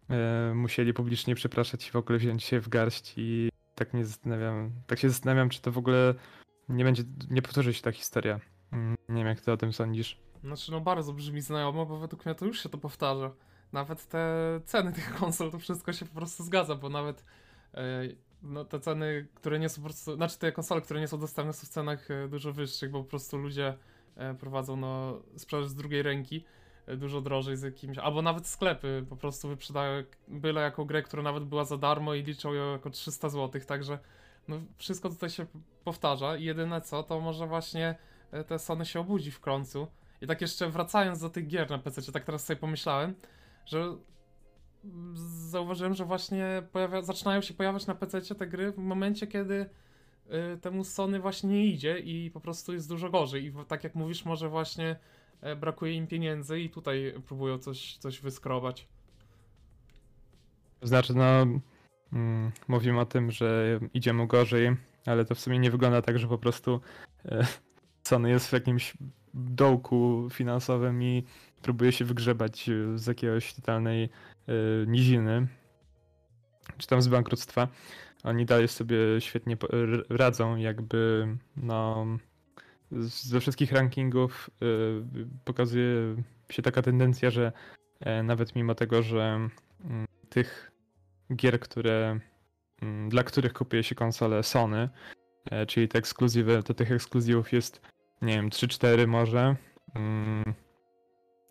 e, 0.09 0.53
musieli 0.55 0.93
publicznie 0.93 1.35
przepraszać 1.35 1.87
i 1.87 1.91
w 1.91 1.95
ogóle 1.95 2.19
wziąć 2.19 2.43
się 2.43 2.59
w 2.59 2.69
garść 2.69 3.13
i 3.17 3.49
tak 3.75 3.93
mnie 3.93 4.05
zastanawiam, 4.05 4.71
tak 4.87 4.99
się 4.99 5.09
zastanawiam, 5.09 5.49
czy 5.49 5.61
to 5.61 5.71
w 5.71 5.77
ogóle 5.77 6.13
nie 6.69 6.83
będzie, 6.83 7.03
nie 7.29 7.41
powtórzy 7.41 7.73
się 7.73 7.81
ta 7.81 7.91
historia. 7.91 8.39
Mm, 8.71 8.97
Nie 9.09 9.15
wiem, 9.15 9.27
jak 9.27 9.41
ty 9.41 9.51
o 9.51 9.57
tym 9.57 9.73
sądzisz. 9.73 10.17
Znaczy, 10.43 10.71
no 10.71 10.81
bardzo 10.81 11.13
brzmi 11.13 11.41
znajomo, 11.41 11.85
bo 11.85 11.97
według 11.97 12.25
mnie 12.25 12.35
to 12.35 12.45
już 12.45 12.63
się 12.63 12.69
to 12.69 12.77
powtarza. 12.77 13.31
Nawet 13.73 14.07
te 14.07 14.25
ceny 14.65 14.93
tych 14.93 15.15
konsol, 15.19 15.51
to 15.51 15.59
wszystko 15.59 15.93
się 15.93 16.05
po 16.05 16.15
prostu 16.15 16.43
zgadza, 16.43 16.75
bo 16.75 16.89
nawet 16.89 17.23
e, 17.73 18.01
no, 18.41 18.65
te 18.65 18.79
ceny, 18.79 19.27
które 19.35 19.59
nie 19.59 19.69
są 19.69 19.81
po 19.81 19.87
prostu, 19.87 20.15
znaczy 20.15 20.39
te 20.39 20.51
konsole, 20.51 20.81
które 20.81 20.99
nie 20.99 21.07
są 21.07 21.19
dostępne 21.19 21.53
są 21.53 21.67
w 21.67 21.69
cenach 21.69 22.11
e, 22.11 22.27
dużo 22.27 22.53
wyższych, 22.53 22.91
bo 22.91 23.03
po 23.03 23.09
prostu 23.09 23.37
ludzie 23.37 23.77
e, 24.15 24.33
prowadzą 24.33 24.75
no, 24.75 25.21
sprzedaż 25.37 25.67
z 25.67 25.75
drugiej 25.75 26.03
ręki 26.03 26.45
dużo 26.97 27.21
drożej 27.21 27.57
z 27.57 27.61
jakimś, 27.61 27.97
albo 27.97 28.21
nawet 28.21 28.47
sklepy 28.47 29.05
po 29.09 29.15
prostu 29.15 29.47
wyprzedają 29.47 30.03
byle 30.27 30.61
jaką 30.61 30.85
grę, 30.85 31.03
która 31.03 31.23
nawet 31.23 31.43
była 31.43 31.65
za 31.65 31.77
darmo 31.77 32.13
i 32.13 32.23
liczą 32.23 32.53
ją 32.53 32.71
jako 32.71 32.89
300 32.89 33.29
zł, 33.29 33.61
także 33.67 33.99
no, 34.47 34.61
wszystko 34.77 35.09
tutaj 35.09 35.29
się 35.29 35.45
powtarza 35.83 36.37
i 36.37 36.43
jedyne 36.43 36.81
co, 36.81 37.03
to 37.03 37.19
może 37.19 37.47
właśnie 37.47 37.95
te 38.47 38.59
Sony 38.59 38.85
się 38.85 38.99
obudzi 38.99 39.31
w 39.31 39.39
końcu. 39.39 39.87
I 40.21 40.27
tak 40.27 40.41
jeszcze 40.41 40.69
wracając 40.69 41.19
do 41.19 41.29
tych 41.29 41.47
gier 41.47 41.69
na 41.69 41.79
PC, 41.79 42.11
tak 42.11 42.23
teraz 42.23 42.45
sobie 42.45 42.59
pomyślałem, 42.59 43.15
że 43.65 43.97
zauważyłem, 45.49 45.93
że 45.93 46.05
właśnie 46.05 46.63
pojawia, 46.71 47.01
zaczynają 47.01 47.41
się 47.41 47.53
pojawiać 47.53 47.87
na 47.87 47.95
PC 47.95 48.35
te 48.35 48.47
gry 48.47 48.71
w 48.71 48.77
momencie, 48.77 49.27
kiedy 49.27 49.69
y, 50.53 50.57
temu 50.57 50.83
Sony 50.83 51.19
właśnie 51.19 51.49
nie 51.49 51.65
idzie 51.65 51.99
i 51.99 52.31
po 52.31 52.39
prostu 52.39 52.73
jest 52.73 52.89
dużo 52.89 53.09
gorzej. 53.09 53.45
I 53.45 53.53
tak 53.67 53.83
jak 53.83 53.95
mówisz, 53.95 54.25
może 54.25 54.49
właśnie 54.49 54.95
e, 55.41 55.55
brakuje 55.55 55.93
im 55.93 56.07
pieniędzy 56.07 56.59
i 56.59 56.69
tutaj 56.69 57.13
próbują 57.25 57.57
coś, 57.57 57.97
coś 57.97 58.21
wyskrobać. 58.21 58.87
Znaczy, 60.81 61.13
no, 61.13 61.45
mm, 62.13 62.51
mówimy 62.67 62.99
o 62.99 63.05
tym, 63.05 63.31
że 63.31 63.79
idzie 63.93 64.13
mu 64.13 64.27
gorzej, 64.27 64.75
ale 65.05 65.25
to 65.25 65.35
w 65.35 65.39
sumie 65.39 65.59
nie 65.59 65.71
wygląda 65.71 66.01
tak, 66.01 66.19
że 66.19 66.27
po 66.27 66.37
prostu 66.37 66.81
e, 67.25 67.47
Sony 68.03 68.29
jest 68.29 68.47
w 68.47 68.53
jakimś 68.53 68.97
dołku 69.33 70.27
finansowym 70.31 71.03
i 71.03 71.23
próbuje 71.61 71.91
się 71.91 72.05
wygrzebać 72.05 72.69
e, 72.69 72.97
z 72.97 73.07
jakiegoś 73.07 73.53
totalnej 73.53 74.03
e, 74.03 74.53
niziny, 74.87 75.47
czy 76.77 76.87
tam 76.87 77.01
z 77.01 77.07
bankructwa. 77.07 77.67
Oni 78.23 78.45
dalej 78.45 78.67
sobie 78.67 78.97
świetnie 79.19 79.57
radzą, 80.09 80.55
jakby 80.55 81.27
no 81.57 82.05
ze 82.91 83.39
wszystkich 83.39 83.71
rankingów 83.71 84.49
e, 84.61 84.65
pokazuje 85.45 86.15
się 86.49 86.61
taka 86.61 86.81
tendencja, 86.81 87.29
że 87.29 87.51
nawet 88.23 88.55
mimo 88.55 88.75
tego, 88.75 89.03
że 89.03 89.49
mm, 89.85 90.07
tych 90.29 90.71
gier, 91.35 91.59
które, 91.59 92.19
mm, 92.81 93.09
dla 93.09 93.23
których 93.23 93.53
kupuje 93.53 93.83
się 93.83 93.95
konsole 93.95 94.43
Sony, 94.43 94.89
czyli 95.67 95.87
te 95.87 95.99
ekskluzywy, 95.99 96.63
to 96.63 96.73
tych 96.73 96.91
ekskluzywów 96.91 97.53
jest, 97.53 97.81
nie 98.21 98.33
wiem, 98.33 98.49
3-4 98.49 99.07
może, 99.07 99.55
mm, 99.95 100.53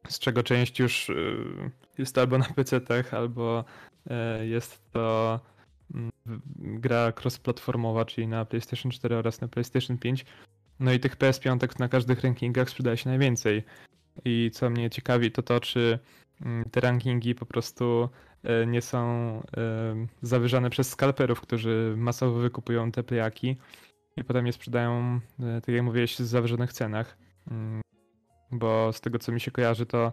z 0.09 0.18
czego 0.18 0.42
część 0.42 0.78
już 0.78 1.09
y, 1.09 1.70
jest 1.98 2.18
albo 2.18 2.38
na 2.38 2.44
PC-tach, 2.44 3.14
albo 3.14 3.64
e, 4.11 4.46
jest 4.46 4.90
to 4.92 5.40
mm, 5.94 6.11
gra 6.57 7.12
cross-platformowa, 7.12 8.04
czyli 8.04 8.28
na 8.28 8.44
PlayStation 8.44 8.92
4 8.92 9.16
oraz 9.16 9.40
na 9.40 9.48
PlayStation 9.48 9.98
5. 9.98 10.24
No 10.81 10.92
i 10.92 11.00
tych 11.00 11.16
PS5 11.16 11.78
na 11.78 11.88
każdych 11.88 12.20
rankingach 12.20 12.70
sprzedaje 12.70 12.96
się 12.96 13.09
najwięcej. 13.11 13.62
I 14.24 14.50
co 14.54 14.70
mnie 14.70 14.90
ciekawi, 14.90 15.33
to 15.33 15.42
to, 15.42 15.61
czy 15.61 15.98
mm, 16.42 16.70
te 16.70 16.81
rankingi 16.81 17.35
po 17.35 17.46
prostu 17.46 18.09
e, 18.44 18.66
nie 18.66 18.83
są 18.83 19.42
zawyżane 20.22 20.70
przez 20.70 20.88
skalperów, 20.88 21.40
którzy 21.40 21.94
masowo 21.96 22.38
wykupują 22.38 22.92
te 22.92 23.02
playaki 23.02 23.57
i 24.18 24.24
potem 24.24 24.46
je 24.46 24.52
sprzedają, 24.52 25.20
e, 25.40 25.61
tak 25.61 25.74
jak 25.74 25.85
mówiłeś, 25.85 26.14
w 26.16 26.18
zawyżonych 26.18 26.72
cenach. 26.72 27.18
Mm, 27.50 27.81
Bo 28.50 28.92
z 28.92 29.00
tego 29.00 29.18
co 29.18 29.33
mi 29.33 29.40
się 29.40 29.50
kojarzy, 29.50 29.87
to 29.87 30.12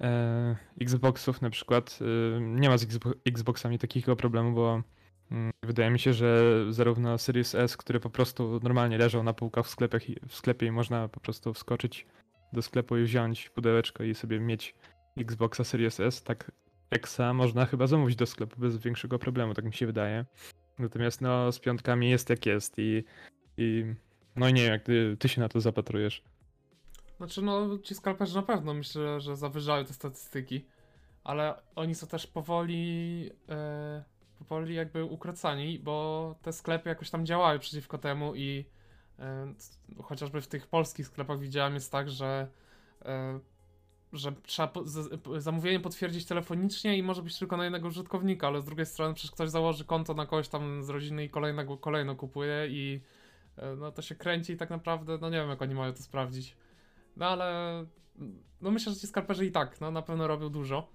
e, 0.00 0.56
Xboxów 0.80 1.42
na 1.42 1.50
przykład 1.50 1.98
e, 2.36 2.40
nie 2.40 2.68
ma 2.68 2.78
z 2.78 2.84
Xbo- 2.84 3.14
Xboxami 3.26 3.78
takiego 3.78 4.16
problemu, 4.16 4.52
bo 4.52 4.82
mm, 5.30 5.50
wydaje 5.62 5.90
mi 5.90 5.98
się, 5.98 6.12
że 6.12 6.42
zarówno 6.72 7.18
Series 7.18 7.54
S, 7.54 7.76
które 7.76 8.00
po 8.00 8.10
prostu 8.10 8.60
normalnie 8.62 8.98
leżą 8.98 9.22
na 9.22 9.32
półkach 9.32 9.66
w, 9.66 9.68
sklepach, 9.70 10.02
w 10.28 10.34
sklepie 10.34 10.66
i 10.66 10.70
można 10.70 11.08
po 11.08 11.20
prostu 11.20 11.54
wskoczyć 11.54 12.06
do 12.52 12.62
sklepu 12.62 12.96
i 12.96 13.04
wziąć 13.04 13.50
pudełeczko 13.50 14.04
i 14.04 14.14
sobie 14.14 14.40
mieć 14.40 14.74
Xboxa 15.16 15.64
Series 15.64 16.00
S, 16.00 16.22
tak 16.22 16.52
Exa 16.90 17.32
można 17.34 17.66
chyba 17.66 17.86
zamówić 17.86 18.16
do 18.16 18.26
sklepu 18.26 18.60
bez 18.60 18.76
większego 18.76 19.18
problemu, 19.18 19.54
tak 19.54 19.64
mi 19.64 19.72
się 19.72 19.86
wydaje. 19.86 20.24
Natomiast 20.78 21.20
no 21.20 21.52
z 21.52 21.58
piątkami 21.58 22.10
jest 22.10 22.30
jak 22.30 22.46
jest 22.46 22.78
i, 22.78 23.04
i 23.56 23.84
no 24.36 24.50
nie 24.50 24.62
wiem, 24.62 24.72
jak 24.72 24.82
ty, 24.82 25.16
ty 25.18 25.28
się 25.28 25.40
na 25.40 25.48
to 25.48 25.60
zapatrujesz. 25.60 26.22
Znaczy, 27.16 27.42
no, 27.42 27.78
ci 27.78 27.94
skalperzy 27.94 28.34
na 28.34 28.42
pewno 28.42 28.74
myślę, 28.74 29.20
że 29.20 29.36
zawyżają 29.36 29.84
te 29.84 29.92
statystyki, 29.92 30.66
ale 31.24 31.54
oni 31.74 31.94
są 31.94 32.06
też 32.06 32.26
powoli, 32.26 33.30
e, 33.48 34.04
powoli 34.38 34.74
jakby 34.74 35.04
ukracani, 35.04 35.78
bo 35.78 36.34
te 36.42 36.52
sklepy 36.52 36.88
jakoś 36.88 37.10
tam 37.10 37.26
działają 37.26 37.58
przeciwko 37.58 37.98
temu 37.98 38.34
i 38.34 38.64
e, 39.18 39.54
chociażby 40.02 40.40
w 40.40 40.48
tych 40.48 40.66
polskich 40.66 41.06
sklepach 41.06 41.40
widziałem 41.40 41.74
jest 41.74 41.92
tak, 41.92 42.10
że 42.10 42.48
e, 43.04 43.40
że 44.12 44.32
trzeba 44.42 44.68
po, 44.68 44.84
z, 44.84 45.20
zamówienie 45.38 45.80
potwierdzić 45.80 46.26
telefonicznie 46.26 46.98
i 46.98 47.02
może 47.02 47.22
być 47.22 47.38
tylko 47.38 47.56
na 47.56 47.64
jednego 47.64 47.88
użytkownika, 47.88 48.46
ale 48.46 48.60
z 48.60 48.64
drugiej 48.64 48.86
strony 48.86 49.14
przecież 49.14 49.30
ktoś 49.30 49.50
założy 49.50 49.84
konto 49.84 50.14
na 50.14 50.26
kogoś 50.26 50.48
tam 50.48 50.82
z 50.82 50.88
rodziny 50.88 51.24
i 51.24 51.30
kolejnego, 51.30 51.76
kolejno 51.76 52.16
kupuje 52.16 52.68
i 52.68 53.00
e, 53.56 53.76
no 53.76 53.92
to 53.92 54.02
się 54.02 54.14
kręci 54.14 54.52
i 54.52 54.56
tak 54.56 54.70
naprawdę, 54.70 55.18
no 55.20 55.30
nie 55.30 55.36
wiem 55.36 55.48
jak 55.48 55.62
oni 55.62 55.74
mają 55.74 55.92
to 55.92 56.02
sprawdzić. 56.02 56.56
No 57.16 57.26
ale 57.26 57.86
no 58.60 58.70
myślę, 58.70 58.92
że 58.92 59.00
ci 59.00 59.06
skalperzy 59.06 59.46
i 59.46 59.52
tak, 59.52 59.80
no 59.80 59.90
na 59.90 60.02
pewno 60.02 60.26
robią 60.26 60.48
dużo. 60.48 60.88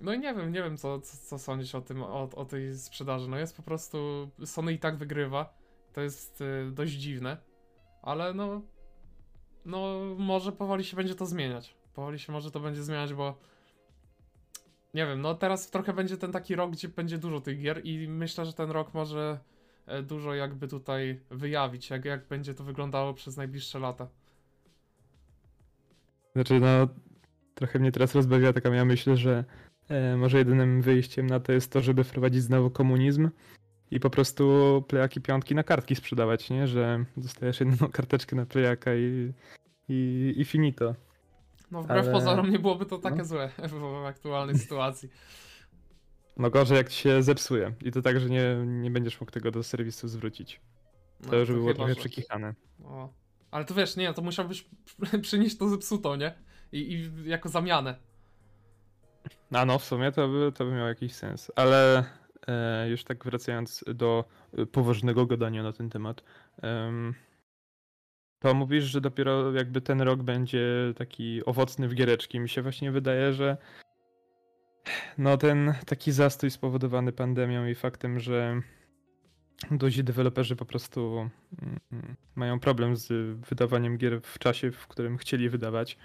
No 0.00 0.14
i 0.14 0.18
nie 0.18 0.34
wiem, 0.34 0.52
nie 0.52 0.62
wiem 0.62 0.76
co, 0.76 1.00
co, 1.00 1.16
co 1.16 1.38
sądzić 1.38 1.74
o 1.74 1.80
tym, 1.80 2.02
o, 2.02 2.30
o 2.34 2.44
tej 2.44 2.78
sprzedaży. 2.78 3.28
No 3.28 3.38
jest 3.38 3.56
po 3.56 3.62
prostu, 3.62 4.30
Sony 4.44 4.72
i 4.72 4.78
tak 4.78 4.96
wygrywa. 4.96 5.54
To 5.92 6.00
jest 6.00 6.40
y, 6.40 6.70
dość 6.72 6.92
dziwne, 6.92 7.36
ale 8.02 8.34
no, 8.34 8.62
no 9.64 10.00
może 10.18 10.52
powoli 10.52 10.84
się 10.84 10.96
będzie 10.96 11.14
to 11.14 11.26
zmieniać. 11.26 11.76
Powoli 11.96 12.18
się 12.18 12.32
może 12.32 12.50
to 12.50 12.60
będzie 12.60 12.82
zmieniać, 12.82 13.14
bo 13.14 13.38
nie 14.94 15.06
wiem, 15.06 15.20
no 15.20 15.34
teraz 15.34 15.70
trochę 15.70 15.92
będzie 15.92 16.16
ten 16.16 16.32
taki 16.32 16.54
rok, 16.54 16.70
gdzie 16.70 16.88
będzie 16.88 17.18
dużo 17.18 17.40
tych 17.40 17.60
gier 17.60 17.80
i 17.84 18.08
myślę, 18.08 18.46
że 18.46 18.52
ten 18.52 18.70
rok 18.70 18.94
może 18.94 19.38
e, 19.86 20.02
dużo 20.02 20.34
jakby 20.34 20.68
tutaj 20.68 21.20
wyjawić, 21.30 21.90
jak, 21.90 22.04
jak 22.04 22.28
będzie 22.28 22.54
to 22.54 22.64
wyglądało 22.64 23.14
przez 23.14 23.36
najbliższe 23.36 23.78
lata. 23.78 24.08
Znaczy, 26.34 26.60
no, 26.60 26.88
trochę 27.54 27.78
mnie 27.78 27.92
teraz 27.92 28.14
rozbawia 28.14 28.52
taka 28.52 28.68
moja 28.68 28.84
myśl, 28.84 29.16
że 29.16 29.44
e, 29.88 30.16
może 30.16 30.38
jedynym 30.38 30.82
wyjściem 30.82 31.26
na 31.26 31.40
to 31.40 31.52
jest 31.52 31.72
to, 31.72 31.80
żeby 31.80 32.04
wprowadzić 32.04 32.42
znowu 32.42 32.70
komunizm 32.70 33.30
i 33.90 34.00
po 34.00 34.10
prostu 34.10 34.84
plejaki 34.88 35.20
piątki 35.20 35.54
na 35.54 35.62
kartki 35.62 35.96
sprzedawać, 35.96 36.50
nie? 36.50 36.66
Że 36.66 37.04
dostajesz 37.16 37.60
jedną 37.60 37.88
karteczkę 37.92 38.36
na 38.36 38.46
plejaka 38.46 38.94
i, 38.94 39.32
i, 39.88 40.34
i 40.36 40.44
finito. 40.44 41.05
No 41.70 41.82
wbrew 41.82 42.04
Ale- 42.04 42.12
pozorom 42.12 42.50
nie 42.50 42.58
byłoby 42.58 42.86
to 42.86 42.98
takie 42.98 43.16
no. 43.16 43.24
złe 43.24 43.50
w 44.02 44.04
aktualnej 44.06 44.58
sytuacji. 44.64 45.08
No 46.36 46.50
gorzej 46.50 46.76
jak 46.76 46.88
ci 46.88 47.02
się 47.02 47.22
zepsuje 47.22 47.72
i 47.84 47.90
to 47.92 48.02
tak, 48.02 48.20
że 48.20 48.28
nie, 48.30 48.56
nie 48.66 48.90
będziesz 48.90 49.20
mógł 49.20 49.32
tego 49.32 49.50
do 49.50 49.62
serwisu 49.62 50.08
zwrócić. 50.08 50.60
No, 51.20 51.30
To 51.30 51.36
już 51.36 51.48
by 51.48 51.54
było 51.54 51.74
trochę 51.74 51.94
że- 51.94 52.00
przekichane. 52.00 52.54
Ale 53.50 53.64
to 53.64 53.74
wiesz, 53.74 53.96
nie, 53.96 54.14
to 54.14 54.22
musiałbyś 54.22 54.68
przynieść 55.22 55.56
to 55.58 55.68
zepsuto, 55.68 56.16
nie? 56.16 56.34
I, 56.72 56.78
I 56.92 57.28
jako 57.28 57.48
zamianę. 57.48 57.96
A 59.52 59.64
no, 59.64 59.78
w 59.78 59.84
sumie 59.84 60.12
to 60.12 60.28
by, 60.28 60.52
to 60.54 60.64
by 60.64 60.70
miało 60.72 60.88
jakiś 60.88 61.14
sens. 61.14 61.52
Ale 61.56 62.04
e, 62.48 62.88
już 62.88 63.04
tak 63.04 63.24
wracając 63.24 63.84
do 63.94 64.24
e, 64.58 64.66
poważnego 64.66 65.26
gadania 65.26 65.62
na 65.62 65.72
ten 65.72 65.90
temat. 65.90 66.22
em, 66.62 67.14
to 68.38 68.54
mówisz, 68.54 68.84
że 68.84 69.00
dopiero 69.00 69.52
jakby 69.52 69.80
ten 69.80 70.00
rok 70.00 70.22
będzie 70.22 70.66
taki 70.96 71.44
owocny 71.44 71.88
w 71.88 71.94
giereczki. 71.94 72.40
Mi 72.40 72.48
się 72.48 72.62
właśnie 72.62 72.92
wydaje, 72.92 73.32
że 73.32 73.56
no 75.18 75.36
ten 75.36 75.74
taki 75.86 76.12
zastój 76.12 76.50
spowodowany 76.50 77.12
pandemią 77.12 77.66
i 77.66 77.74
faktem, 77.74 78.20
że 78.20 78.60
duzi 79.70 80.04
deweloperzy 80.04 80.56
po 80.56 80.64
prostu 80.64 81.30
mm, 81.62 82.16
mają 82.34 82.60
problem 82.60 82.96
z 82.96 83.36
wydawaniem 83.48 83.98
gier 83.98 84.20
w 84.22 84.38
czasie, 84.38 84.72
w 84.72 84.86
którym 84.86 85.16
chcieli 85.16 85.48
wydawać. 85.48 85.98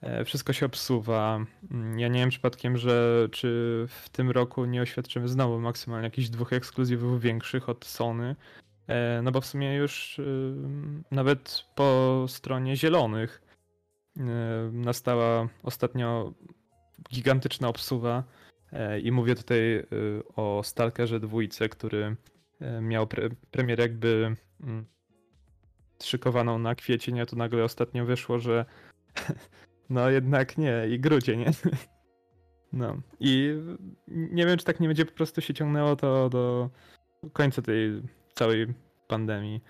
E, 0.00 0.24
Wszystko 0.24 0.52
się 0.52 0.66
obsuwa. 0.66 1.40
Mm, 1.70 1.98
Ja 1.98 2.08
nie 2.08 2.20
wiem 2.20 2.28
przypadkiem, 2.30 2.76
że 2.76 3.28
czy 3.32 3.48
w 3.88 4.08
tym 4.08 4.30
roku 4.30 4.64
nie 4.64 4.82
oświadczymy 4.82 5.28
znowu 5.28 5.60
maksymalnie 5.60 6.04
jakichś 6.04 6.28
dwóch 6.28 6.52
ekskluzywów 6.52 7.20
większych 7.20 7.68
od 7.68 7.84
Sony. 7.84 8.36
E, 8.88 9.22
No 9.22 9.32
bo 9.32 9.40
w 9.40 9.46
sumie 9.46 9.74
już 9.74 10.18
y, 10.18 10.54
nawet 11.10 11.64
po 11.74 12.24
stronie 12.28 12.76
zielonych 12.76 13.42
y, 14.16 14.20
nastała 14.72 15.48
ostatnio 15.62 16.34
gigantyczna 17.10 17.68
obsuwa. 17.68 18.24
E, 18.72 19.00
I 19.00 19.12
mówię 19.12 19.34
tutaj 19.34 19.58
y, 19.58 19.84
o 20.36 20.62
Stalkerze 20.64 21.20
dwójce, 21.20 21.68
który 21.68 22.16
e, 22.60 22.80
miał 22.80 23.06
pre 23.06 23.28
premierę 23.50 23.82
jakby 23.82 24.36
mm, 24.60 24.86
szykowaną 26.02 26.58
na 26.58 26.74
kwiecień, 26.74 27.20
a 27.20 27.26
tu 27.26 27.36
nagle 27.36 27.64
ostatnio 27.64 28.04
wyszło, 28.04 28.38
że 28.38 28.64
no 29.90 30.10
jednak 30.10 30.58
nie, 30.58 30.88
i 30.90 31.00
grudzień, 31.00 31.40
nie? 31.40 31.50
No 32.72 33.00
i 33.20 33.54
nie 34.08 34.46
wiem, 34.46 34.58
czy 34.58 34.64
tak 34.64 34.80
nie 34.80 34.88
będzie 34.88 35.04
po 35.04 35.12
prostu 35.12 35.40
się 35.40 35.54
ciągnęło 35.54 35.96
to 35.96 36.28
do 36.28 36.70
końca 37.32 37.62
tej 37.62 38.02
całej 38.36 38.74
pandemii. 39.08 39.60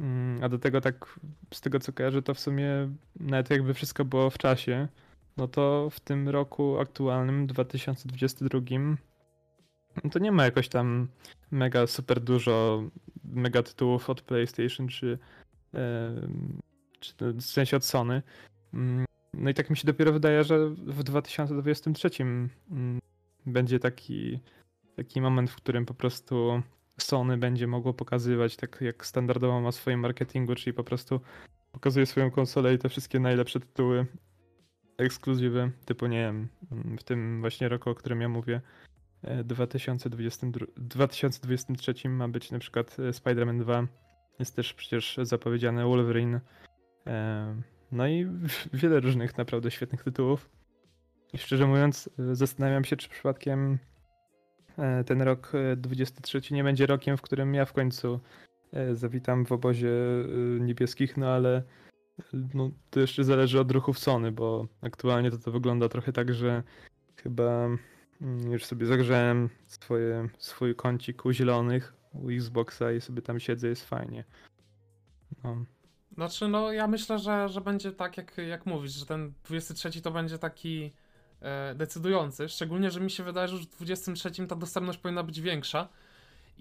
Mm, 0.00 0.44
A 0.44 0.48
do 0.48 0.58
tego 0.58 0.80
tak, 0.80 1.20
z 1.54 1.60
tego 1.60 1.80
co 1.80 1.92
kojarzę, 1.92 2.22
to 2.22 2.34
w 2.34 2.40
sumie 2.40 2.90
nawet 3.20 3.50
jakby 3.50 3.74
wszystko 3.74 4.04
było 4.04 4.30
w 4.30 4.38
czasie, 4.38 4.88
no 5.36 5.48
to 5.48 5.90
w 5.90 6.00
tym 6.00 6.28
roku 6.28 6.78
aktualnym, 6.78 7.46
2022, 7.46 8.60
no 10.04 10.10
to 10.10 10.18
nie 10.18 10.32
ma 10.32 10.44
jakoś 10.44 10.68
tam 10.68 11.08
mega 11.50 11.86
super 11.86 12.20
dużo 12.20 12.82
mega 13.24 13.62
tytułów 13.62 14.10
od 14.10 14.22
PlayStation 14.22 14.88
czy, 14.88 15.18
czy 17.00 17.14
w 17.32 17.42
sensie 17.42 17.76
od 17.76 17.84
Sony. 17.84 18.22
Mm, 18.74 19.04
No 19.34 19.50
i 19.50 19.54
tak 19.54 19.70
mi 19.70 19.76
się 19.76 19.86
dopiero 19.86 20.12
wydaje, 20.12 20.44
że 20.44 20.68
w 20.68 21.02
2023 21.02 22.10
mm, 22.20 22.48
będzie 23.46 23.78
taki, 23.78 24.40
taki 24.96 25.20
moment, 25.20 25.50
w 25.50 25.56
którym 25.56 25.86
po 25.86 25.94
prostu 25.94 26.62
Sony 27.02 27.36
będzie 27.36 27.66
mogło 27.66 27.94
pokazywać 27.94 28.56
tak 28.56 28.80
jak 28.80 29.06
standardowo 29.06 29.60
ma 29.60 29.70
w 29.70 29.74
swoim 29.74 30.00
marketingu, 30.00 30.54
czyli 30.54 30.74
po 30.74 30.84
prostu 30.84 31.20
pokazuje 31.72 32.06
swoją 32.06 32.30
konsolę 32.30 32.74
i 32.74 32.78
te 32.78 32.88
wszystkie 32.88 33.20
najlepsze 33.20 33.60
tytuły 33.60 34.06
ekskluzywy, 34.98 35.70
typu 35.84 36.06
nie 36.06 36.20
wiem, 36.20 36.48
w 36.98 37.02
tym 37.02 37.40
właśnie 37.40 37.68
roku, 37.68 37.90
o 37.90 37.94
którym 37.94 38.20
ja 38.20 38.28
mówię, 38.28 38.60
e, 39.22 39.44
2022, 39.44 40.66
2023 40.76 42.08
ma 42.08 42.28
być 42.28 42.50
na 42.50 42.58
przykład 42.58 42.96
e, 42.98 43.02
Spider-Man 43.02 43.60
2, 43.60 43.86
jest 44.38 44.56
też 44.56 44.74
przecież 44.74 45.18
zapowiedziany 45.22 45.84
Wolverine, 45.84 46.40
e, 47.06 47.62
no 47.92 48.08
i 48.08 48.26
wiele 48.72 49.00
różnych 49.00 49.38
naprawdę 49.38 49.70
świetnych 49.70 50.04
tytułów. 50.04 50.50
I 51.32 51.38
szczerze 51.38 51.66
mówiąc, 51.66 52.10
e, 52.18 52.34
zastanawiam 52.34 52.84
się, 52.84 52.96
czy 52.96 53.08
przypadkiem 53.08 53.72
e, 53.72 53.78
ten 55.06 55.22
rok 55.22 55.52
e, 55.54 55.76
23 55.76 56.54
nie 56.54 56.64
będzie 56.64 56.86
rokiem, 56.86 57.16
w 57.16 57.22
którym 57.22 57.54
ja 57.54 57.64
w 57.64 57.72
końcu 57.72 58.20
e, 58.72 58.94
zawitam 58.94 59.46
w 59.46 59.52
obozie 59.52 59.90
e, 59.90 60.60
niebieskich, 60.60 61.16
no 61.16 61.28
ale 61.28 61.62
e, 62.18 62.22
no, 62.54 62.70
to 62.90 63.00
jeszcze 63.00 63.24
zależy 63.24 63.60
od 63.60 63.70
ruchów 63.70 63.98
Sony, 63.98 64.32
bo 64.32 64.66
aktualnie 64.82 65.30
to, 65.30 65.38
to 65.38 65.52
wygląda 65.52 65.88
trochę 65.88 66.12
tak, 66.12 66.34
że 66.34 66.62
chyba 67.16 67.68
mm, 68.20 68.52
już 68.52 68.64
sobie 68.64 68.86
zagrzałem 68.86 69.48
swoje, 69.66 70.28
swój 70.38 70.74
kącik 70.74 71.24
u 71.24 71.32
zielonych, 71.32 71.94
u 72.12 72.30
Xboxa 72.30 72.92
i 72.92 73.00
sobie 73.00 73.22
tam 73.22 73.40
siedzę, 73.40 73.68
jest 73.68 73.84
fajnie. 73.84 74.24
No. 75.44 75.64
Znaczy, 76.14 76.48
no 76.48 76.72
ja 76.72 76.86
myślę, 76.86 77.18
że, 77.18 77.48
że 77.48 77.60
będzie 77.60 77.92
tak, 77.92 78.16
jak, 78.16 78.38
jak 78.38 78.66
mówisz, 78.66 78.92
że 78.92 79.06
ten 79.06 79.32
23 79.44 80.02
to 80.02 80.10
będzie 80.10 80.38
taki 80.38 80.84
e, 80.84 80.90
decydujący. 81.74 82.48
Szczególnie, 82.48 82.90
że 82.90 83.00
mi 83.00 83.10
się 83.10 83.22
wydaje, 83.22 83.48
że 83.48 83.56
już 83.56 83.66
w 83.66 83.70
23 83.70 84.46
ta 84.46 84.56
dostępność 84.56 84.98
powinna 84.98 85.22
być 85.22 85.40
większa. 85.40 85.88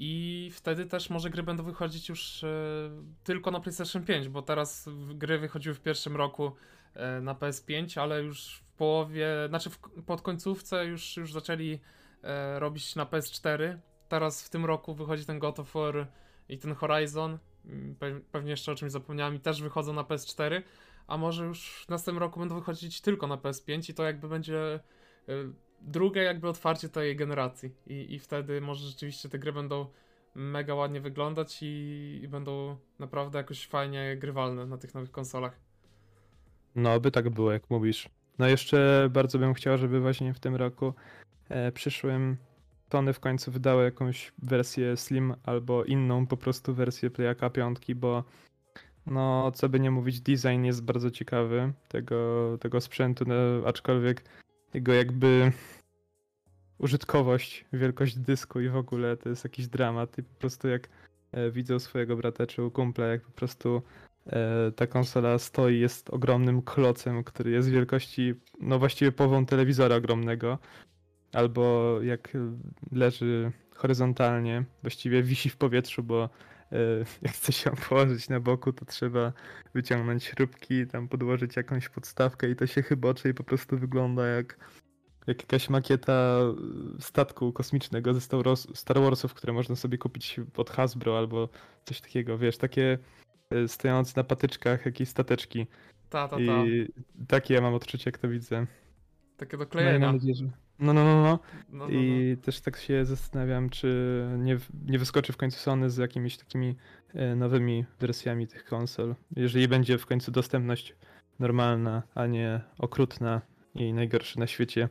I 0.01 0.51
wtedy 0.53 0.85
też 0.85 1.09
może 1.09 1.29
gry 1.29 1.43
będą 1.43 1.63
wychodzić 1.63 2.09
już 2.09 2.43
e, 2.43 2.47
tylko 3.23 3.51
na 3.51 3.59
PlayStation 3.59 4.03
5, 4.03 4.29
bo 4.29 4.41
teraz 4.41 4.89
gry 5.13 5.39
wychodziły 5.39 5.75
w 5.75 5.81
pierwszym 5.81 6.15
roku 6.15 6.51
e, 6.93 7.21
na 7.21 7.35
PS5, 7.35 8.01
ale 8.01 8.23
już 8.23 8.63
w 8.65 8.73
połowie, 8.77 9.27
znaczy 9.49 9.69
w, 9.69 9.77
pod 10.05 10.21
końcówce 10.21 10.85
już, 10.85 11.17
już 11.17 11.33
zaczęli 11.33 11.79
e, 12.23 12.59
robić 12.59 12.95
na 12.95 13.05
PS4. 13.05 13.77
Teraz 14.09 14.43
w 14.43 14.49
tym 14.49 14.65
roku 14.65 14.95
wychodzi 14.95 15.25
ten 15.25 15.39
God 15.39 15.59
of 15.59 15.73
War 15.73 16.07
i 16.49 16.57
ten 16.57 16.75
Horizon. 16.75 17.37
Mm, 17.65 17.95
pe- 17.95 18.21
Pewnie 18.31 18.51
jeszcze 18.51 18.71
o 18.71 18.75
czymś 18.75 18.91
zapomniałem 18.91 19.35
i 19.35 19.39
też 19.39 19.61
wychodzą 19.61 19.93
na 19.93 20.03
PS4, 20.03 20.61
a 21.09 21.17
może 21.17 21.45
już 21.45 21.85
w 21.85 21.89
następnym 21.89 22.23
roku 22.23 22.39
będą 22.39 22.55
wychodzić 22.55 23.01
tylko 23.01 23.27
na 23.27 23.37
PS5 23.37 23.89
i 23.89 23.93
to 23.93 24.03
jakby 24.03 24.29
będzie 24.29 24.79
e, 25.29 25.33
drugie 25.81 26.21
jakby 26.21 26.49
otwarcie 26.49 26.89
tej 26.89 27.15
generacji 27.15 27.71
I, 27.87 28.13
i 28.13 28.19
wtedy 28.19 28.61
może 28.61 28.87
rzeczywiście 28.87 29.29
te 29.29 29.39
gry 29.39 29.53
będą 29.53 29.87
mega 30.35 30.75
ładnie 30.75 31.01
wyglądać 31.01 31.59
i, 31.61 32.19
i 32.23 32.27
będą 32.27 32.77
naprawdę 32.99 33.37
jakoś 33.37 33.67
fajnie 33.67 34.17
grywalne 34.17 34.65
na 34.65 34.77
tych 34.77 34.93
nowych 34.93 35.11
konsolach. 35.11 35.59
No, 36.75 36.99
by 36.99 37.11
tak 37.11 37.29
było, 37.29 37.51
jak 37.51 37.69
mówisz. 37.69 38.09
No 38.39 38.47
jeszcze 38.47 39.09
bardzo 39.11 39.39
bym 39.39 39.53
chciał, 39.53 39.77
żeby 39.77 39.99
właśnie 39.99 40.33
w 40.33 40.39
tym 40.39 40.55
roku 40.55 40.93
e, 41.49 41.71
przyszłym 41.71 42.37
Tony 42.89 43.13
w 43.13 43.19
końcu 43.19 43.51
wydały 43.51 43.83
jakąś 43.83 44.31
wersję 44.37 44.97
Slim 44.97 45.35
albo 45.43 45.83
inną 45.83 46.27
po 46.27 46.37
prostu 46.37 46.73
wersję 46.73 47.09
Playaka 47.09 47.49
5, 47.49 47.77
bo 47.95 48.23
no, 49.05 49.51
co 49.51 49.69
by 49.69 49.79
nie 49.79 49.91
mówić, 49.91 50.21
design 50.21 50.63
jest 50.63 50.83
bardzo 50.83 51.11
ciekawy 51.11 51.73
tego, 51.87 52.57
tego 52.61 52.81
sprzętu, 52.81 53.25
no, 53.27 53.67
aczkolwiek 53.67 54.23
jego 54.73 54.93
jakby 54.93 55.51
użytkowość, 56.77 57.65
wielkość 57.73 58.17
dysku 58.17 58.61
i 58.61 58.69
w 58.69 58.75
ogóle 58.75 59.17
to 59.17 59.29
jest 59.29 59.43
jakiś 59.43 59.67
dramat 59.67 60.17
i 60.17 60.23
po 60.23 60.39
prostu 60.39 60.67
jak 60.67 60.89
e, 61.31 61.51
widzę 61.51 61.79
swojego 61.79 62.17
brata 62.17 62.47
czy 62.47 62.63
u 62.63 62.71
kumpla, 62.71 63.05
jak 63.05 63.21
po 63.21 63.31
prostu 63.31 63.81
e, 64.27 64.71
ta 64.75 64.87
konsola 64.87 65.39
stoi, 65.39 65.79
jest 65.79 66.09
ogromnym 66.09 66.61
klocem, 66.61 67.23
który 67.23 67.51
jest 67.51 67.69
wielkości, 67.69 68.33
no 68.61 68.79
właściwie 68.79 69.11
połową 69.11 69.45
telewizora 69.45 69.95
ogromnego, 69.95 70.57
albo 71.33 71.95
jak 72.01 72.37
leży 72.91 73.51
horyzontalnie, 73.75 74.63
właściwie 74.81 75.23
wisi 75.23 75.49
w 75.49 75.57
powietrzu, 75.57 76.03
bo 76.03 76.29
jak 77.21 77.33
chce 77.33 77.51
się 77.51 77.71
położyć 77.89 78.29
na 78.29 78.39
boku, 78.39 78.73
to 78.73 78.85
trzeba 78.85 79.33
wyciągnąć 79.73 80.23
śrubki, 80.23 80.87
tam 80.87 81.07
podłożyć 81.07 81.55
jakąś 81.55 81.89
podstawkę 81.89 82.49
i 82.49 82.55
to 82.55 82.67
się 82.67 82.81
chybocze 82.81 83.29
i 83.29 83.33
po 83.33 83.43
prostu 83.43 83.77
wygląda 83.77 84.27
jak, 84.27 84.57
jak 85.27 85.41
jakaś 85.41 85.69
makieta 85.69 86.39
e, 86.41 87.01
statku 87.01 87.53
kosmicznego 87.53 88.13
ze 88.13 88.21
Star, 88.21 88.43
Wars, 88.43 88.67
Star 88.73 89.01
Warsów, 89.01 89.33
które 89.33 89.53
można 89.53 89.75
sobie 89.75 89.97
kupić 89.97 90.39
od 90.57 90.69
Hasbro 90.69 91.17
albo 91.17 91.49
coś 91.85 92.01
takiego, 92.01 92.37
wiesz, 92.37 92.57
takie 92.57 92.97
e, 93.51 93.67
stojące 93.67 94.13
na 94.15 94.23
patyczkach 94.23 94.85
jakieś 94.85 95.09
stateczki. 95.09 95.67
Ta, 96.09 96.27
ta, 96.27 96.35
ta. 96.35 96.65
I 96.65 96.87
takie 97.27 97.53
ja 97.53 97.61
mam 97.61 97.73
odczucie, 97.73 98.03
jak 98.05 98.17
to 98.17 98.29
widzę. 98.29 98.67
Takie 99.37 99.57
do 99.57 99.65
No, 99.73 99.99
mam 99.99 100.15
nadzieję, 100.15 100.35
że... 100.35 100.68
no, 100.79 100.93
no, 100.93 101.03
no, 101.03 101.23
no. 101.23 101.23
No, 101.23 101.39
no, 101.69 101.85
no. 101.85 101.89
I 101.89 102.37
też 102.41 102.61
tak 102.61 102.77
się 102.77 103.05
zastanawiam, 103.05 103.69
czy 103.69 104.25
nie, 104.37 104.57
nie 104.85 104.99
wyskoczy 104.99 105.33
w 105.33 105.37
końcu 105.37 105.59
Sony 105.59 105.89
z 105.89 105.97
jakimiś 105.97 106.37
takimi 106.37 106.75
e, 107.13 107.35
nowymi 107.35 107.85
wersjami 107.99 108.47
tych 108.47 108.65
konsol. 108.65 109.15
Jeżeli 109.35 109.67
będzie 109.67 109.97
w 109.97 110.05
końcu 110.05 110.31
dostępność 110.31 110.95
normalna, 111.39 112.03
a 112.15 112.25
nie 112.25 112.61
okrutna 112.77 113.41
i 113.75 113.93
najgorsza 113.93 114.39
na 114.39 114.47
świecie. 114.47 114.89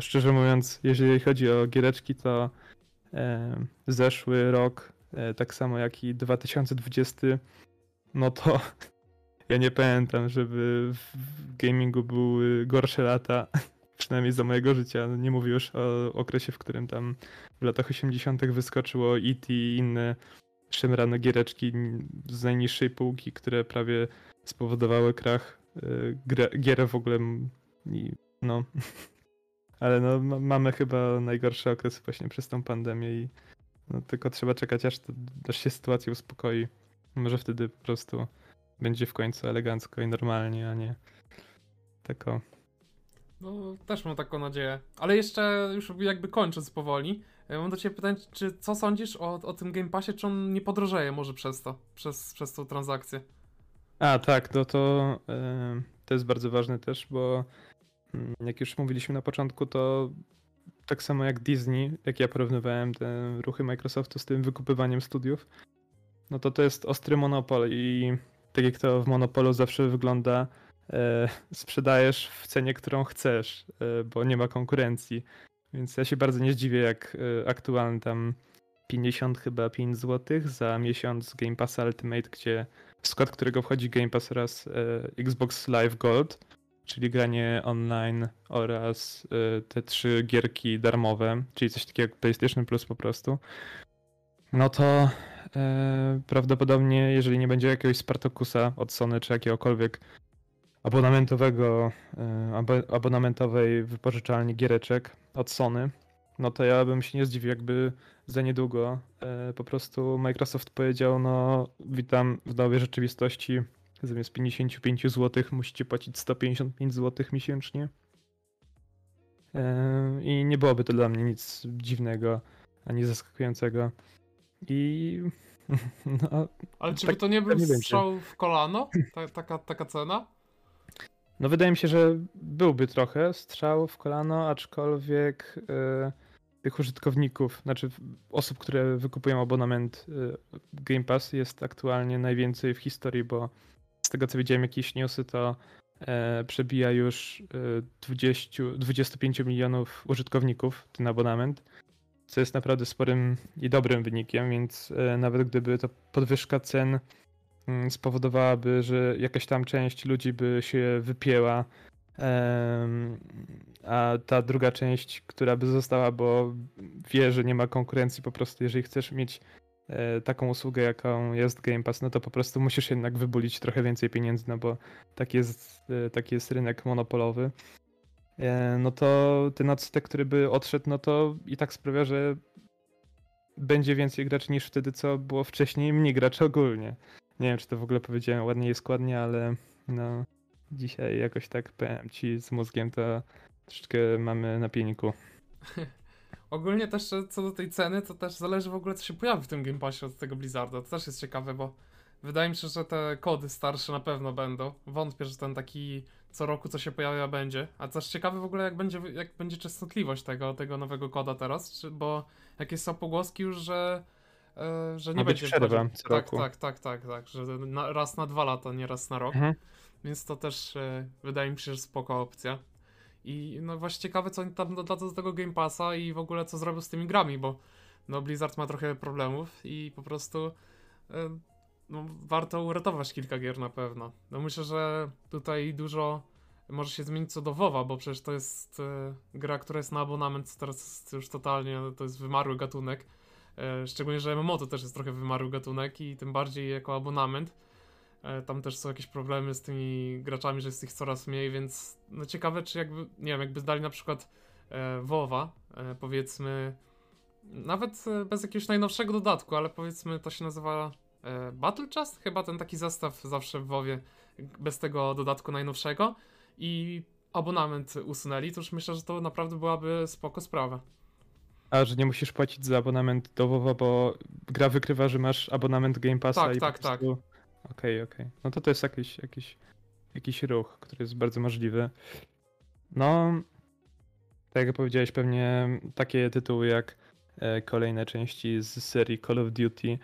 Szczerze 0.00 0.32
mówiąc, 0.32 0.80
jeżeli 0.82 1.20
chodzi 1.20 1.50
o 1.50 1.66
giereczki, 1.66 2.14
to 2.14 2.50
e, 3.14 3.56
zeszły 3.86 4.50
rok, 4.50 4.92
e, 5.14 5.34
tak 5.34 5.54
samo 5.54 5.78
jak 5.78 6.04
i 6.04 6.14
2020, 6.14 7.26
no 8.14 8.30
to 8.30 8.60
ja 9.48 9.56
nie 9.56 9.70
pamiętam, 9.70 10.28
żeby 10.28 10.92
w 10.94 11.56
gamingu 11.56 12.04
były 12.04 12.66
gorsze 12.66 13.02
lata, 13.02 13.46
przynajmniej 13.96 14.32
za 14.32 14.44
mojego 14.44 14.74
życia. 14.74 15.06
Nie 15.06 15.30
mówię 15.30 15.52
już 15.52 15.70
o 15.74 16.12
okresie, 16.12 16.52
w 16.52 16.58
którym 16.58 16.86
tam 16.86 17.14
w 17.60 17.64
latach 17.64 17.90
80. 17.90 18.46
wyskoczyło 18.46 19.18
E.T. 19.18 19.52
i 19.52 19.76
inne 19.76 20.16
szemrane 20.70 21.18
giereczki 21.18 21.72
z 22.30 22.44
najniższej 22.44 22.90
półki, 22.90 23.32
które 23.32 23.64
prawie 23.64 24.08
spowodowały 24.44 25.14
krach 25.14 25.58
y, 25.76 26.18
gier 26.58 26.88
w 26.88 26.94
ogóle. 26.94 27.18
No. 28.42 28.64
Ale 29.80 30.00
no, 30.00 30.40
mamy 30.40 30.72
chyba 30.72 31.20
najgorszy 31.20 31.70
okres 31.70 31.98
właśnie 31.98 32.28
przez 32.28 32.48
tą 32.48 32.62
pandemię 32.62 33.12
i 33.12 33.28
no, 33.90 34.00
tylko 34.00 34.30
trzeba 34.30 34.54
czekać, 34.54 34.84
aż, 34.84 34.98
to, 34.98 35.12
aż 35.48 35.56
się 35.56 35.70
sytuacja 35.70 36.12
uspokoi. 36.12 36.66
Może 37.14 37.38
wtedy 37.38 37.68
po 37.68 37.84
prostu 37.84 38.26
będzie 38.80 39.06
w 39.06 39.12
końcu 39.12 39.48
elegancko 39.48 40.02
i 40.02 40.06
normalnie, 40.06 40.70
a 40.70 40.74
nie 40.74 40.94
tako. 42.02 42.40
No, 43.40 43.76
też 43.86 44.04
mam 44.04 44.16
taką 44.16 44.38
nadzieję. 44.38 44.80
Ale 44.98 45.16
jeszcze 45.16 45.72
już 45.74 45.92
jakby 45.98 46.28
kończąc 46.28 46.70
powoli, 46.70 47.22
e, 47.48 47.58
mam 47.58 47.70
do 47.70 47.76
ciebie 47.76 47.96
pytanie, 47.96 48.16
czy 48.32 48.52
co 48.52 48.74
sądzisz 48.74 49.16
o, 49.16 49.34
o 49.34 49.54
tym 49.54 49.72
Game 49.72 49.88
Passie, 49.88 50.14
czy 50.14 50.26
on 50.26 50.52
nie 50.52 50.60
podrożeje 50.60 51.12
może 51.12 51.34
przez 51.34 51.62
to, 51.62 51.78
przez, 51.94 52.34
przez 52.34 52.52
tą 52.52 52.66
transakcję? 52.66 53.20
A, 53.98 54.18
tak, 54.18 54.54
no 54.54 54.64
to 54.64 55.20
yy, 55.28 55.82
to 56.04 56.14
jest 56.14 56.26
bardzo 56.26 56.50
ważne 56.50 56.78
też, 56.78 57.06
bo 57.10 57.44
yy, 58.14 58.20
jak 58.40 58.60
już 58.60 58.78
mówiliśmy 58.78 59.12
na 59.12 59.22
początku, 59.22 59.66
to 59.66 60.10
tak 60.86 61.02
samo 61.02 61.24
jak 61.24 61.40
Disney, 61.40 61.98
jak 62.06 62.20
ja 62.20 62.28
porównywałem 62.28 62.94
te 62.94 63.38
ruchy 63.42 63.64
Microsoftu 63.64 64.18
z 64.18 64.24
tym 64.24 64.42
wykupywaniem 64.42 65.00
studiów, 65.00 65.46
no 66.30 66.38
to 66.38 66.50
to 66.50 66.62
jest 66.62 66.84
ostry 66.84 67.16
monopol 67.16 67.68
i 67.70 68.16
tak 68.52 68.64
jak 68.64 68.78
to 68.78 69.02
w 69.02 69.08
monopolu 69.08 69.52
zawsze 69.52 69.88
wygląda, 69.88 70.46
sprzedajesz 71.52 72.28
w 72.28 72.46
cenie, 72.46 72.74
którą 72.74 73.04
chcesz, 73.04 73.64
e, 73.80 74.04
bo 74.04 74.24
nie 74.24 74.36
ma 74.36 74.48
konkurencji. 74.48 75.24
Więc 75.72 75.96
ja 75.96 76.04
się 76.04 76.16
bardzo 76.16 76.38
nie 76.38 76.52
zdziwię, 76.52 76.78
jak 76.78 77.16
e, 77.44 77.48
aktualnie 77.48 78.00
tam 78.00 78.34
50 78.86 79.38
chyba 79.38 79.70
5 79.70 79.98
zł 79.98 80.40
za 80.44 80.78
miesiąc 80.78 81.34
Game 81.34 81.56
Pass 81.56 81.78
Ultimate, 81.78 82.30
gdzie 82.30 82.66
w 83.02 83.08
skład 83.08 83.30
którego 83.30 83.62
wchodzi 83.62 83.90
Game 83.90 84.08
Pass 84.08 84.32
oraz 84.32 84.66
e, 84.66 84.70
Xbox 85.18 85.68
Live 85.68 85.96
Gold, 85.96 86.38
czyli 86.84 87.10
granie 87.10 87.62
online 87.64 88.28
oraz 88.48 89.26
e, 89.58 89.60
te 89.60 89.82
trzy 89.82 90.22
gierki 90.22 90.80
darmowe, 90.80 91.42
czyli 91.54 91.70
coś 91.70 91.86
takiego 91.86 92.12
jak 92.12 92.20
PlayStation 92.20 92.66
Plus 92.66 92.84
po 92.84 92.96
prostu. 92.96 93.38
No 94.52 94.68
to 94.68 95.10
e, 95.56 96.20
prawdopodobnie, 96.26 97.12
jeżeli 97.12 97.38
nie 97.38 97.48
będzie 97.48 97.68
jakiegoś 97.68 97.96
Spartakusa 97.96 98.72
od 98.76 98.92
Sony 98.92 99.20
czy 99.20 99.32
jakiegokolwiek 99.32 100.00
abonamentowego, 100.86 101.92
e, 102.18 102.84
abonamentowej 102.88 103.84
wypożyczalni 103.84 104.54
giereczek 104.54 105.16
od 105.34 105.50
Sony, 105.50 105.90
no 106.38 106.50
to 106.50 106.64
ja 106.64 106.84
bym 106.84 107.02
się 107.02 107.18
nie 107.18 107.26
zdziwił, 107.26 107.48
jakby 107.48 107.92
za 108.26 108.42
niedługo 108.42 108.98
e, 109.20 109.52
po 109.52 109.64
prostu 109.64 110.18
Microsoft 110.18 110.70
powiedział, 110.70 111.18
no 111.18 111.66
witam 111.80 112.40
w 112.46 112.56
nowej 112.56 112.80
rzeczywistości, 112.80 113.60
zamiast 114.02 114.32
55 114.32 115.02
zł 115.02 115.44
musicie 115.50 115.84
płacić 115.84 116.18
155 116.18 116.94
zł 116.94 117.26
miesięcznie. 117.32 117.88
E, 119.54 120.20
I 120.22 120.44
nie 120.44 120.58
byłoby 120.58 120.84
to 120.84 120.92
dla 120.92 121.08
mnie 121.08 121.24
nic 121.24 121.62
dziwnego 121.66 122.40
ani 122.84 123.04
zaskakującego. 123.04 123.90
I. 124.68 125.20
No, 126.06 126.48
Ale 126.78 126.94
czy 126.94 127.06
tak, 127.06 127.14
by 127.14 127.20
to 127.20 127.26
nie 127.26 127.42
był 127.42 127.58
strzał 127.58 128.20
w 128.20 128.36
kolano? 128.36 128.90
Ta, 129.14 129.28
taka, 129.28 129.58
taka 129.58 129.84
cena? 129.84 130.35
No 131.40 131.48
wydaje 131.48 131.70
mi 131.70 131.76
się, 131.76 131.88
że 131.88 132.18
byłby 132.34 132.86
trochę 132.86 133.34
strzał 133.34 133.86
w 133.86 133.98
kolano, 133.98 134.48
aczkolwiek 134.48 135.58
yy, 135.68 136.12
tych 136.62 136.78
użytkowników, 136.78 137.60
znaczy 137.62 137.88
osób, 138.30 138.58
które 138.58 138.96
wykupują 138.96 139.42
abonament 139.42 140.06
yy, 140.08 140.38
Game 140.72 141.04
Pass 141.04 141.32
jest 141.32 141.62
aktualnie 141.62 142.18
najwięcej 142.18 142.74
w 142.74 142.78
historii, 142.78 143.24
bo 143.24 143.50
z 144.06 144.08
tego 144.08 144.26
co 144.26 144.38
widziałem 144.38 144.62
jakieś 144.62 144.94
newsy, 144.94 145.24
to 145.24 145.56
yy, 146.00 146.06
przebija 146.46 146.90
już 146.90 147.42
20, 148.00 148.62
25 148.78 149.40
milionów 149.40 150.04
użytkowników 150.06 150.88
ten 150.92 151.06
abonament 151.06 151.62
co 152.26 152.40
jest 152.40 152.54
naprawdę 152.54 152.86
sporym 152.86 153.36
i 153.56 153.70
dobrym 153.70 154.02
wynikiem, 154.02 154.50
więc 154.50 154.92
e, 154.96 155.18
nawet 155.18 155.48
gdyby 155.48 155.78
to 155.78 155.88
podwyżka 156.12 156.60
cen 156.60 156.98
spowodowałaby, 157.88 158.82
że 158.82 159.14
jakaś 159.18 159.46
tam 159.46 159.64
część 159.64 160.04
ludzi 160.04 160.32
by 160.32 160.58
się 160.62 161.00
wypięła, 161.02 161.64
a 163.84 164.18
ta 164.26 164.42
druga 164.42 164.72
część, 164.72 165.22
która 165.26 165.56
by 165.56 165.66
została, 165.66 166.12
bo 166.12 166.54
wie, 167.10 167.32
że 167.32 167.44
nie 167.44 167.54
ma 167.54 167.66
konkurencji, 167.66 168.22
po 168.22 168.32
prostu 168.32 168.64
jeżeli 168.64 168.82
chcesz 168.82 169.12
mieć 169.12 169.40
e, 169.88 170.20
taką 170.20 170.48
usługę, 170.48 170.82
jaką 170.82 171.32
jest 171.32 171.60
Game 171.60 171.82
Pass, 171.82 172.02
no 172.02 172.10
to 172.10 172.20
po 172.20 172.30
prostu 172.30 172.60
musisz 172.60 172.90
jednak 172.90 173.18
wybulić 173.18 173.60
trochę 173.60 173.82
więcej 173.82 174.10
pieniędzy, 174.10 174.44
no 174.48 174.58
bo 174.58 174.76
taki 175.14 175.36
jest, 175.36 175.82
e, 176.06 176.10
taki 176.10 176.34
jest 176.34 176.52
rynek 176.52 176.84
monopolowy. 176.84 177.50
E, 178.38 178.78
no 178.78 178.90
to 178.90 179.50
ten 179.54 179.70
odsetek, 179.70 180.04
który 180.04 180.24
by 180.24 180.50
odszedł, 180.50 180.90
no 180.90 180.98
to 180.98 181.36
i 181.46 181.56
tak 181.56 181.72
sprawia, 181.72 182.04
że 182.04 182.36
będzie 183.56 183.94
więcej 183.94 184.26
graczy 184.26 184.52
niż 184.52 184.66
wtedy, 184.66 184.92
co 184.92 185.18
było 185.18 185.44
wcześniej, 185.44 185.92
mniej 185.92 186.14
graczy 186.14 186.44
ogólnie. 186.44 186.96
Nie 187.40 187.48
wiem, 187.48 187.58
czy 187.58 187.66
to 187.66 187.76
w 187.76 187.82
ogóle 187.82 188.00
powiedziałem 188.00 188.44
ładnie 188.44 188.70
i 188.70 188.74
składnie, 188.74 189.20
ale 189.20 189.56
no 189.88 190.24
dzisiaj 190.72 191.18
jakoś 191.18 191.48
tak 191.48 191.72
powiem 191.72 192.10
ci 192.10 192.40
z 192.40 192.52
mózgiem 192.52 192.90
to 192.90 193.22
troszeczkę 193.66 193.98
mamy 194.18 194.58
na 194.58 194.68
pieniku. 194.68 195.12
Ogólnie 196.50 196.88
też 196.88 197.10
co 197.30 197.42
do 197.42 197.50
tej 197.50 197.70
ceny, 197.70 198.02
to 198.02 198.14
też 198.14 198.32
zależy 198.32 198.70
w 198.70 198.74
ogóle 198.74 198.94
co 198.94 199.04
się 199.04 199.14
pojawi 199.14 199.42
w 199.42 199.46
tym 199.46 199.62
Game 199.62 199.78
Passie 199.78 200.06
od 200.06 200.16
tego 200.16 200.36
Blizzarda. 200.36 200.82
To 200.82 200.88
też 200.88 201.06
jest 201.06 201.20
ciekawe, 201.20 201.54
bo 201.54 201.74
wydaje 202.22 202.48
mi 202.48 202.56
się, 202.56 202.68
że 202.68 202.84
te 202.84 203.16
kody 203.20 203.48
starsze 203.48 203.92
na 203.92 204.00
pewno 204.00 204.32
będą. 204.32 204.72
Wątpię, 204.86 205.24
że 205.24 205.36
ten 205.36 205.54
taki 205.54 206.04
co 206.30 206.46
roku 206.46 206.68
co 206.68 206.78
się 206.78 206.92
pojawia 206.92 207.28
będzie. 207.28 207.68
A 207.78 207.88
też 207.88 208.08
ciekawe 208.08 208.40
w 208.40 208.44
ogóle 208.44 208.64
jak 208.64 208.76
będzie, 208.76 209.00
jak 209.14 209.36
będzie 209.38 209.56
częstotliwość 209.56 210.22
tego, 210.22 210.54
tego 210.54 210.76
nowego 210.76 211.08
koda 211.08 211.34
teraz, 211.34 211.80
czy, 211.80 211.90
bo 211.90 212.26
jakieś 212.58 212.80
są 212.80 212.94
pogłoski 212.94 213.42
już, 213.42 213.56
że 213.56 214.02
e, 214.04 214.15
że 214.96 215.14
nie 215.14 215.20
Ma 215.20 215.24
będzie 215.24 215.46
przerwa 215.46 215.88
co 215.92 216.08
tak, 216.08 216.10
roku. 216.10 216.36
tak, 216.36 216.56
tak, 216.56 216.78
tak, 216.78 217.06
tak, 217.06 217.28
że 217.28 217.44
na, 217.44 217.92
raz 217.92 218.16
na 218.16 218.26
dwa 218.26 218.44
lata, 218.44 218.72
nie 218.72 218.86
raz 218.86 219.10
na 219.10 219.18
rok. 219.18 219.34
Mhm. 219.34 219.54
Więc 220.04 220.24
to 220.24 220.36
też 220.36 220.76
e, 220.76 221.08
wydaje 221.22 221.50
mi 221.50 221.58
się, 221.58 221.74
że 221.74 221.80
spoko 221.80 222.20
opcja. 222.20 222.58
I 223.24 223.58
no 223.62 223.78
właśnie 223.78 224.02
ciekawe, 224.02 224.30
co 224.30 224.42
oni 224.42 224.54
tam 224.54 224.74
dodadzą 224.74 225.08
do 225.08 225.14
tego 225.14 225.32
Game 225.32 225.52
Passa 225.52 225.94
i 225.94 226.12
w 226.12 226.18
ogóle 226.18 226.44
co 226.44 226.58
zrobią 226.58 226.80
z 226.80 226.88
tymi 226.88 227.06
grami, 227.06 227.38
bo 227.38 227.58
no 228.08 228.22
Blizzard 228.22 228.58
ma 228.58 228.66
trochę 228.66 228.94
problemów 228.94 229.60
i 229.64 229.92
po 229.96 230.02
prostu 230.02 230.52
e, 231.10 231.38
no, 231.88 232.06
warto 232.22 232.62
uratować 232.62 233.12
kilka 233.12 233.38
gier 233.38 233.58
na 233.58 233.70
pewno. 233.70 234.12
No 234.30 234.40
myślę, 234.40 234.64
że 234.64 235.10
tutaj 235.30 235.74
dużo 235.74 236.22
może 236.68 236.90
się 236.90 237.04
zmienić 237.04 237.32
co 237.32 237.42
do 237.42 237.54
WoWa, 237.54 237.84
bo 237.84 237.96
przecież 237.96 238.20
to 238.20 238.32
jest 238.32 238.80
e, 238.80 239.14
gra, 239.34 239.58
która 239.58 239.78
jest 239.78 239.92
na 239.92 240.00
abonament, 240.00 240.56
teraz 240.56 240.76
jest 240.76 241.12
już 241.12 241.28
totalnie, 241.28 241.80
to 241.96 242.04
jest 242.04 242.18
wymarły 242.18 242.56
gatunek. 242.56 243.06
E, 243.58 243.86
szczególnie, 243.86 244.20
że 244.20 244.36
MMO 244.36 244.58
to 244.58 244.66
też 244.66 244.82
jest 244.82 244.94
trochę 244.94 245.12
wymarły 245.12 245.50
gatunek 245.50 246.00
i 246.00 246.16
tym 246.16 246.32
bardziej 246.32 246.70
jako 246.70 246.94
abonament. 246.94 247.54
E, 248.22 248.42
tam 248.42 248.62
też 248.62 248.76
są 248.76 248.88
jakieś 248.88 249.06
problemy 249.06 249.54
z 249.54 249.62
tymi 249.62 250.20
graczami, 250.22 250.60
że 250.60 250.68
jest 250.68 250.84
ich 250.84 250.92
coraz 250.92 251.26
mniej, 251.26 251.50
więc 251.50 251.98
no 252.10 252.26
ciekawe, 252.26 252.62
czy 252.62 252.78
jakby, 252.78 253.00
nie 253.18 253.32
wiem, 253.32 253.40
jakby 253.40 253.60
zdali 253.60 253.80
na 253.80 253.90
przykład 253.90 254.28
e, 254.70 255.00
WoWa, 255.02 255.52
powiedzmy, 256.00 256.76
nawet 257.44 258.04
bez 258.26 258.42
jakiegoś 258.42 258.68
najnowszego 258.68 259.12
dodatku, 259.12 259.56
ale 259.56 259.68
powiedzmy 259.68 260.18
to 260.18 260.30
się 260.30 260.44
nazywa 260.44 260.92
Battle 261.52 261.86
Chest, 261.94 262.22
chyba 262.22 262.42
ten 262.42 262.58
taki 262.58 262.76
zestaw 262.76 263.22
zawsze 263.22 263.60
w 263.60 263.66
WoWie 263.66 264.00
bez 264.58 264.78
tego 264.78 265.14
dodatku 265.14 265.52
najnowszego 265.52 266.14
i 266.58 267.02
abonament 267.32 267.94
usunęli, 267.96 268.52
to 268.52 268.60
już 268.60 268.72
myślę, 268.72 268.94
że 268.94 269.02
to 269.02 269.20
naprawdę 269.20 269.58
byłaby 269.58 270.04
spoko 270.06 270.40
sprawa. 270.40 270.80
A, 271.70 271.84
że 271.84 271.96
nie 271.96 272.06
musisz 272.06 272.32
płacić 272.32 272.66
za 272.66 272.78
abonament 272.78 273.30
do 273.36 273.48
WoWa, 273.48 273.74
bo 273.74 274.18
gra 274.46 274.68
wykrywa, 274.68 275.08
że 275.08 275.18
masz 275.18 275.48
abonament 275.48 275.98
Game 275.98 276.18
Passa 276.18 276.46
tak, 276.46 276.56
i 276.56 276.60
tak, 276.60 276.78
tak. 276.78 277.02
Okej, 277.02 277.22
okej. 277.70 278.02
Okay. 278.02 278.30
No 278.44 278.50
to 278.50 278.60
to 278.60 278.70
jest 278.70 278.82
jakiś, 278.82 279.18
jakiś, 279.18 279.58
jakiś 280.14 280.42
ruch, 280.42 280.78
który 280.80 281.02
jest 281.02 281.16
bardzo 281.16 281.40
możliwy. 281.40 281.90
No, 282.96 283.34
tak 284.50 284.66
jak 284.66 284.76
powiedziałeś, 284.76 285.12
pewnie 285.12 285.68
takie 285.94 286.30
tytuły 286.30 286.66
jak 286.66 286.96
e, 287.38 287.62
kolejne 287.62 288.06
części 288.06 288.62
z 288.62 288.84
serii 288.84 289.18
Call 289.18 289.38
of 289.38 289.52
Duty 289.52 289.98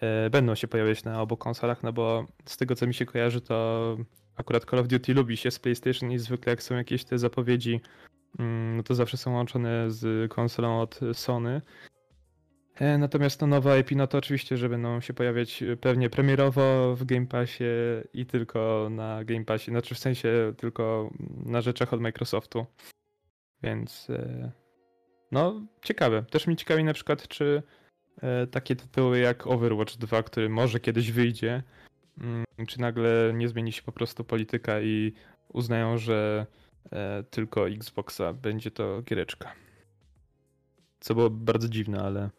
E, 0.00 0.30
będą 0.30 0.54
się 0.54 0.68
pojawiać 0.68 1.04
na 1.04 1.22
obu 1.22 1.36
konsolach, 1.36 1.82
no 1.82 1.92
bo 1.92 2.26
z 2.44 2.56
tego 2.56 2.74
co 2.74 2.86
mi 2.86 2.94
się 2.94 3.06
kojarzy, 3.06 3.40
to 3.40 3.96
akurat 4.36 4.64
Call 4.64 4.80
of 4.80 4.88
Duty 4.88 5.14
lubi 5.14 5.36
się 5.36 5.50
z 5.50 5.58
PlayStation 5.58 6.12
i 6.12 6.18
zwykle 6.18 6.50
jak 6.50 6.62
są 6.62 6.74
jakieś 6.74 7.04
te 7.04 7.18
zapowiedzi, 7.18 7.80
no 8.76 8.82
to 8.82 8.94
zawsze 8.94 9.16
są 9.16 9.34
łączone 9.34 9.90
z 9.90 10.30
konsolą 10.32 10.80
od 10.80 11.00
Sony. 11.12 11.62
E, 12.80 12.98
Natomiast 12.98 13.40
no, 13.40 13.46
nowa 13.46 13.76
IP, 13.78 13.90
no 13.90 14.06
to 14.06 14.18
oczywiście, 14.18 14.56
że 14.56 14.68
będą 14.68 15.00
się 15.00 15.14
pojawiać 15.14 15.62
e, 15.62 15.76
pewnie 15.76 16.10
premierowo 16.10 16.96
w 16.96 17.04
Game 17.04 17.26
Passie 17.26 17.64
i 18.12 18.26
tylko 18.26 18.88
na 18.90 19.24
Game 19.24 19.44
Passie, 19.44 19.70
znaczy 19.70 19.94
w 19.94 19.98
sensie 19.98 20.52
tylko 20.56 21.10
na 21.46 21.60
rzeczach 21.60 21.92
od 21.92 22.00
Microsoftu. 22.00 22.66
Więc 23.62 24.10
e, 24.10 24.52
no 25.32 25.66
ciekawe. 25.82 26.22
Też 26.30 26.46
mi 26.46 26.56
ciekawi 26.56 26.84
na 26.84 26.92
przykład, 26.92 27.28
czy 27.28 27.62
e, 28.22 28.46
takie 28.46 28.76
tytuły 28.76 29.18
jak 29.18 29.46
Overwatch 29.46 29.96
2, 29.96 30.22
który 30.22 30.48
może 30.48 30.80
kiedyś 30.80 31.12
wyjdzie, 31.12 31.62
mm, 32.20 32.44
czy 32.68 32.80
nagle 32.80 33.32
nie 33.34 33.48
zmieni 33.48 33.72
się 33.72 33.82
po 33.82 33.92
prostu 33.92 34.24
polityka 34.24 34.80
i 34.80 35.12
uznają, 35.48 35.98
że 35.98 36.46
e, 36.50 36.65
tylko 37.30 37.68
Xboxa 37.68 38.32
będzie 38.32 38.70
to 38.70 39.02
giereczka. 39.02 39.52
Co 41.00 41.14
było 41.14 41.30
bardzo 41.30 41.68
dziwne, 41.68 42.02
ale 42.02 42.30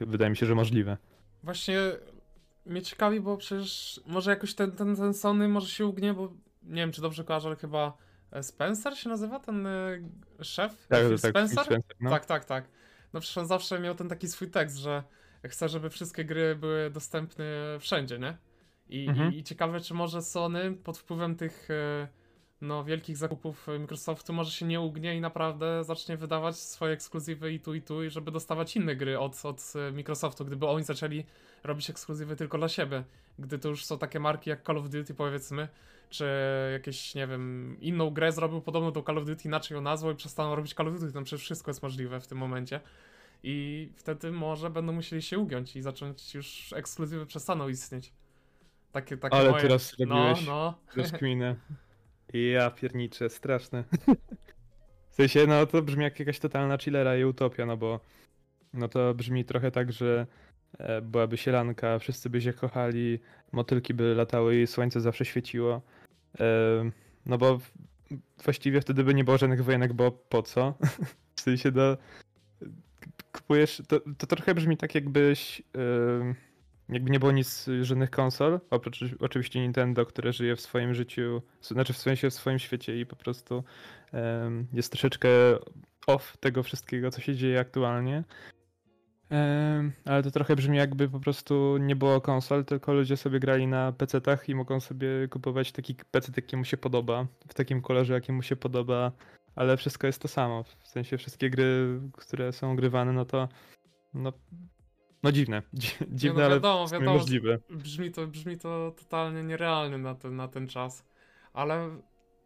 wydaje 0.00 0.30
mi 0.30 0.36
się, 0.36 0.46
że 0.46 0.54
możliwe. 0.54 0.96
Właśnie 1.42 1.78
mnie 2.66 2.82
ciekawi, 2.82 3.20
bo 3.20 3.36
przecież 3.36 4.00
może 4.06 4.30
jakoś 4.30 4.54
ten, 4.54 4.72
ten, 4.72 4.96
ten 4.96 5.14
Sony 5.14 5.48
może 5.48 5.68
się 5.68 5.86
ugnie, 5.86 6.14
bo 6.14 6.32
nie 6.62 6.82
wiem, 6.82 6.92
czy 6.92 7.02
dobrze 7.02 7.24
kojarzę, 7.24 7.48
ale 7.48 7.56
chyba 7.56 7.96
e, 8.30 8.42
Spencer 8.42 8.98
się 8.98 9.08
nazywa, 9.08 9.40
ten 9.40 9.66
y, 9.66 10.04
szef? 10.42 10.86
Tak, 10.88 11.08
tak, 11.08 11.18
Spencer? 11.18 11.64
Spencer, 11.64 11.96
no. 12.00 12.10
Tak, 12.10 12.26
tak, 12.26 12.44
tak. 12.44 12.68
No 13.12 13.20
przecież 13.20 13.38
on 13.38 13.46
zawsze 13.46 13.80
miał 13.80 13.94
ten 13.94 14.08
taki 14.08 14.28
swój 14.28 14.50
tekst, 14.50 14.76
że 14.76 15.02
chce, 15.44 15.68
żeby 15.68 15.90
wszystkie 15.90 16.24
gry 16.24 16.56
były 16.56 16.90
dostępne 16.90 17.44
wszędzie, 17.80 18.18
nie? 18.18 18.36
I, 18.88 19.08
Mhm. 19.08 19.32
i, 19.32 19.38
i 19.38 19.44
ciekawe, 19.44 19.80
czy 19.80 19.94
może 19.94 20.22
Sony 20.22 20.72
pod 20.72 20.98
wpływem 20.98 21.36
tych 21.36 21.70
e, 21.70 22.08
no, 22.64 22.84
wielkich 22.84 23.16
zakupów 23.16 23.66
Microsoftu 23.78 24.32
może 24.32 24.50
się 24.50 24.66
nie 24.66 24.80
ugnie 24.80 25.16
i 25.16 25.20
naprawdę 25.20 25.84
zacznie 25.84 26.16
wydawać 26.16 26.56
swoje 26.56 26.92
ekskluzywy 26.92 27.52
i 27.52 27.60
tu 27.60 27.74
i 27.74 27.82
tu, 27.82 28.04
i 28.04 28.10
żeby 28.10 28.30
dostawać 28.30 28.76
inne 28.76 28.96
gry 28.96 29.18
od, 29.18 29.44
od 29.44 29.72
e, 29.88 29.92
Microsoftu, 29.92 30.44
gdyby 30.44 30.66
oni 30.66 30.84
zaczęli 30.84 31.24
robić 31.64 31.90
ekskluzywy 31.90 32.36
tylko 32.36 32.58
dla 32.58 32.68
siebie. 32.68 33.04
Gdy 33.38 33.58
to 33.58 33.68
już 33.68 33.84
są 33.84 33.98
takie 33.98 34.20
marki 34.20 34.50
jak 34.50 34.66
Call 34.66 34.78
of 34.78 34.88
Duty 34.88 35.14
powiedzmy, 35.14 35.68
czy 36.10 36.26
jakieś, 36.72 37.14
nie 37.14 37.26
wiem, 37.26 37.76
inną 37.80 38.10
grę 38.10 38.32
zrobił 38.32 38.60
podobną 38.60 38.92
do 38.92 39.02
Call 39.02 39.18
of 39.18 39.24
Duty, 39.24 39.48
inaczej 39.48 39.74
ją 39.74 39.80
nazwał 39.80 40.12
i 40.12 40.16
przestaną 40.16 40.54
robić 40.54 40.74
Call 40.74 40.88
of 40.88 41.00
Duty, 41.00 41.12
tam 41.12 41.24
przecież 41.24 41.44
wszystko 41.44 41.70
jest 41.70 41.82
możliwe 41.82 42.20
w 42.20 42.26
tym 42.26 42.38
momencie. 42.38 42.80
I 43.42 43.88
wtedy 43.96 44.32
może 44.32 44.70
będą 44.70 44.92
musieli 44.92 45.22
się 45.22 45.38
ugiąć 45.38 45.76
i 45.76 45.82
zacząć 45.82 46.34
już 46.34 46.72
ekskluzywy 46.72 47.26
przestaną 47.26 47.68
istnieć. 47.68 48.12
Takie, 48.92 49.16
takie 49.16 49.36
Ale 49.36 49.50
moje... 49.50 49.62
teraz 49.62 49.98
No, 49.98 50.06
zrobiłeś 50.06 50.46
no. 50.46 50.74
Ja 52.34 52.70
pierniczę, 52.70 53.30
straszne. 53.30 53.84
W 55.10 55.14
sensie, 55.14 55.46
no 55.46 55.66
to 55.66 55.82
brzmi 55.82 56.04
jak 56.04 56.18
jakaś 56.18 56.38
totalna 56.38 56.78
chillera 56.78 57.16
i 57.16 57.24
utopia, 57.24 57.66
no 57.66 57.76
bo 57.76 58.00
no 58.72 58.88
to 58.88 59.14
brzmi 59.14 59.44
trochę 59.44 59.70
tak, 59.70 59.92
że 59.92 60.26
e, 60.78 61.02
byłaby 61.02 61.36
sielanka, 61.36 61.98
wszyscy 61.98 62.30
by 62.30 62.40
się 62.40 62.52
kochali, 62.52 63.18
motylki 63.52 63.94
by 63.94 64.14
latały 64.14 64.62
i 64.62 64.66
słońce 64.66 65.00
zawsze 65.00 65.24
świeciło. 65.24 65.82
E, 66.40 66.44
no 67.26 67.38
bo 67.38 67.60
właściwie 68.44 68.80
wtedy 68.80 69.04
by 69.04 69.14
nie 69.14 69.24
było 69.24 69.38
żadnych 69.38 69.64
wojenek, 69.64 69.92
bo 69.92 70.10
po 70.10 70.42
co? 70.42 70.74
W 71.36 71.40
sensie, 71.40 71.70
no 71.74 71.96
kupujesz, 73.32 73.82
to, 73.88 74.00
to 74.18 74.26
trochę 74.26 74.54
brzmi 74.54 74.76
tak 74.76 74.94
jakbyś 74.94 75.62
jakby 76.88 77.10
nie 77.10 77.20
było 77.20 77.32
nic, 77.32 77.66
żadnych 77.82 78.10
konsol, 78.10 78.60
oprócz 78.70 79.00
oczywiście 79.20 79.60
Nintendo, 79.60 80.06
które 80.06 80.32
żyje 80.32 80.56
w 80.56 80.60
swoim 80.60 80.94
życiu, 80.94 81.42
znaczy 81.60 81.92
w 81.92 81.98
sensie 81.98 82.30
w 82.30 82.34
swoim 82.34 82.58
świecie 82.58 83.00
i 83.00 83.06
po 83.06 83.16
prostu 83.16 83.64
em, 84.12 84.66
jest 84.72 84.92
troszeczkę 84.92 85.28
off 86.06 86.36
tego 86.36 86.62
wszystkiego, 86.62 87.10
co 87.10 87.20
się 87.20 87.34
dzieje 87.34 87.60
aktualnie. 87.60 88.24
Em, 89.30 89.92
ale 90.04 90.22
to 90.22 90.30
trochę 90.30 90.56
brzmi 90.56 90.76
jakby 90.78 91.08
po 91.08 91.20
prostu 91.20 91.76
nie 91.76 91.96
było 91.96 92.20
konsol, 92.20 92.64
tylko 92.64 92.94
ludzie 92.94 93.16
sobie 93.16 93.40
grali 93.40 93.66
na 93.66 93.92
PC-tach 93.92 94.48
i 94.48 94.54
mogą 94.54 94.80
sobie 94.80 95.08
kupować 95.30 95.72
taki 95.72 95.94
PC, 96.10 96.32
jaki 96.36 96.56
mu 96.56 96.64
się 96.64 96.76
podoba, 96.76 97.26
w 97.48 97.54
takim 97.54 97.82
kolorze, 97.82 98.14
jaki 98.14 98.32
mu 98.32 98.42
się 98.42 98.56
podoba, 98.56 99.12
ale 99.54 99.76
wszystko 99.76 100.06
jest 100.06 100.22
to 100.22 100.28
samo. 100.28 100.62
W 100.62 100.88
sensie 100.88 101.18
wszystkie 101.18 101.50
gry, 101.50 102.00
które 102.12 102.52
są 102.52 102.76
grywane, 102.76 103.12
no 103.12 103.24
to 103.24 103.48
no, 104.14 104.32
no 105.24 105.32
dziwne. 105.32 105.62
Dzi- 105.74 105.96
Nie, 106.00 106.16
Dziwne, 106.16 106.38
no 106.38 106.44
ale 106.44 106.54
wiadomo, 106.54 106.88
sumie 106.88 107.00
wiadomo, 107.00 107.18
możliwe. 107.18 107.58
Brzmi 107.70 108.10
to, 108.10 108.26
brzmi 108.26 108.58
to 108.58 108.94
totalnie 108.98 109.42
nierealnie 109.42 109.98
na 109.98 110.14
ten, 110.14 110.36
na 110.36 110.48
ten 110.48 110.68
czas. 110.68 111.04
Ale 111.52 111.98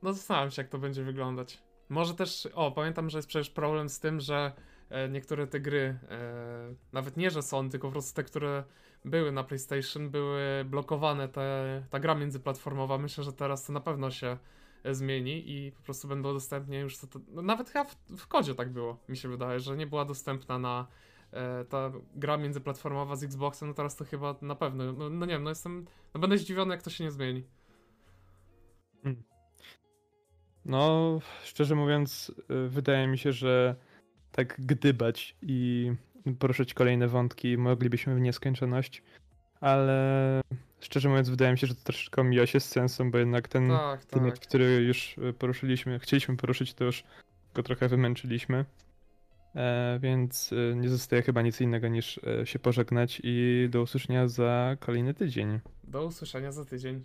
no 0.03 0.13
zastanawiam 0.13 0.51
się, 0.51 0.63
jak 0.63 0.71
to 0.71 0.79
będzie 0.79 1.03
wyglądać. 1.03 1.59
Może 1.89 2.15
też, 2.15 2.49
o, 2.55 2.71
pamiętam, 2.73 3.11
że 3.11 3.19
jest 3.19 3.29
przecież 3.29 3.51
problem 3.51 3.89
z 3.89 4.01
tym, 4.01 4.21
że 4.21 4.53
e, 4.91 5.09
niektóre 5.09 5.47
te 5.47 5.61
gry, 5.61 5.99
e, 6.11 6.75
nawet 6.93 7.17
nie, 7.17 7.31
że 7.31 7.43
są, 7.43 7.71
tylko 7.71 7.89
po 7.89 7.93
prostu 7.93 8.17
te, 8.17 8.25
które 8.25 8.65
były 9.05 9.33
na 9.33 9.45
PlayStation, 9.45 10.11
były 10.11 10.65
blokowane, 10.65 11.29
te, 11.29 11.83
ta 11.91 12.01
gra 12.01 12.15
międzyplatformowa. 12.15 12.99
Myślę, 12.99 13.25
że 13.25 13.33
teraz 13.33 13.65
to 13.65 13.73
na 13.73 13.81
pewno 13.81 14.11
się 14.11 14.37
e, 14.85 14.95
zmieni 14.95 15.51
i 15.51 15.73
po 15.73 15.83
prostu 15.83 16.09
będą 16.09 16.33
dostępnie 16.35 16.81
już, 16.81 16.99
to, 16.99 17.07
to, 17.07 17.21
no 17.29 17.43
nawet 17.43 17.71
chyba 17.71 17.85
w, 17.85 17.97
w 18.19 18.27
kodzie 18.27 18.55
tak 18.55 18.73
było, 18.73 18.99
mi 19.09 19.17
się 19.17 19.29
wydaje, 19.29 19.61
że 19.61 19.77
nie 19.77 19.87
była 19.87 20.05
dostępna 20.05 20.59
na 20.59 20.87
ta 21.69 21.93
gra 22.15 22.37
międzyplatformowa 22.37 23.17
z 23.17 23.23
Xboxem, 23.23 23.69
no 23.69 23.75
teraz 23.75 23.97
to 23.97 24.05
chyba 24.05 24.35
na 24.43 24.55
pewno, 24.55 24.93
no, 24.93 25.11
no 25.11 25.27
nie 25.27 25.33
wiem, 25.33 25.43
no 25.43 25.51
jestem, 25.51 25.85
no 26.15 26.21
będę 26.21 26.39
zdziwiony, 26.39 26.75
jak 26.75 26.83
to 26.83 26.91
się 26.91 27.05
nie 27.05 27.11
zmieni. 27.11 27.45
No, 30.65 31.19
szczerze 31.45 31.75
mówiąc, 31.75 32.33
y, 32.51 32.69
wydaje 32.69 33.07
mi 33.07 33.19
się, 33.19 33.33
że 33.33 33.77
tak 34.33 34.55
gdybać 34.59 35.37
i 35.43 35.93
poruszyć 36.39 36.75
kolejne 36.75 37.09
wątki 37.09 37.59
moglibyśmy 37.59 38.15
w 38.15 38.21
nieskończoność, 38.21 39.03
ale 39.61 40.41
szczerze 40.81 41.09
mówiąc, 41.09 41.31
wydaje 41.31 41.53
mi 41.53 41.59
się, 41.59 41.67
że 41.67 41.75
to 41.75 41.85
troszeczkę 41.85 42.25
mija 42.25 42.47
się 42.47 42.61
z 42.61 42.69
sensem, 42.69 43.11
bo 43.11 43.19
jednak 43.19 43.49
ten 43.49 43.69
Tak, 43.69 44.05
temat, 44.05 44.35
tak. 44.35 44.49
który 44.49 44.65
już 44.65 45.19
y, 45.19 45.33
poruszyliśmy, 45.33 45.99
chcieliśmy 45.99 46.37
poruszyć, 46.37 46.75
to 46.75 46.85
już 46.85 47.05
go 47.55 47.63
trochę 47.63 47.89
wymęczyliśmy. 47.89 48.65
E, 49.57 49.99
więc 50.03 50.53
y, 50.53 50.75
nie 50.77 50.89
zostaje 50.89 51.23
chyba 51.23 51.43
nic 51.43 51.61
innego 51.61 51.89
niż 51.89 52.21
e, 52.41 52.47
się 52.47 52.59
pożegnać 52.59 53.21
i 53.25 53.69
do 53.71 53.83
usłyszenia 53.83 54.29
za 54.29 54.77
kolejny 54.81 55.15
tydzień. 55.15 55.61
Do 55.85 56.05
usłyszenia 56.05 56.53
za 56.53 56.65
tydzień. 56.65 57.05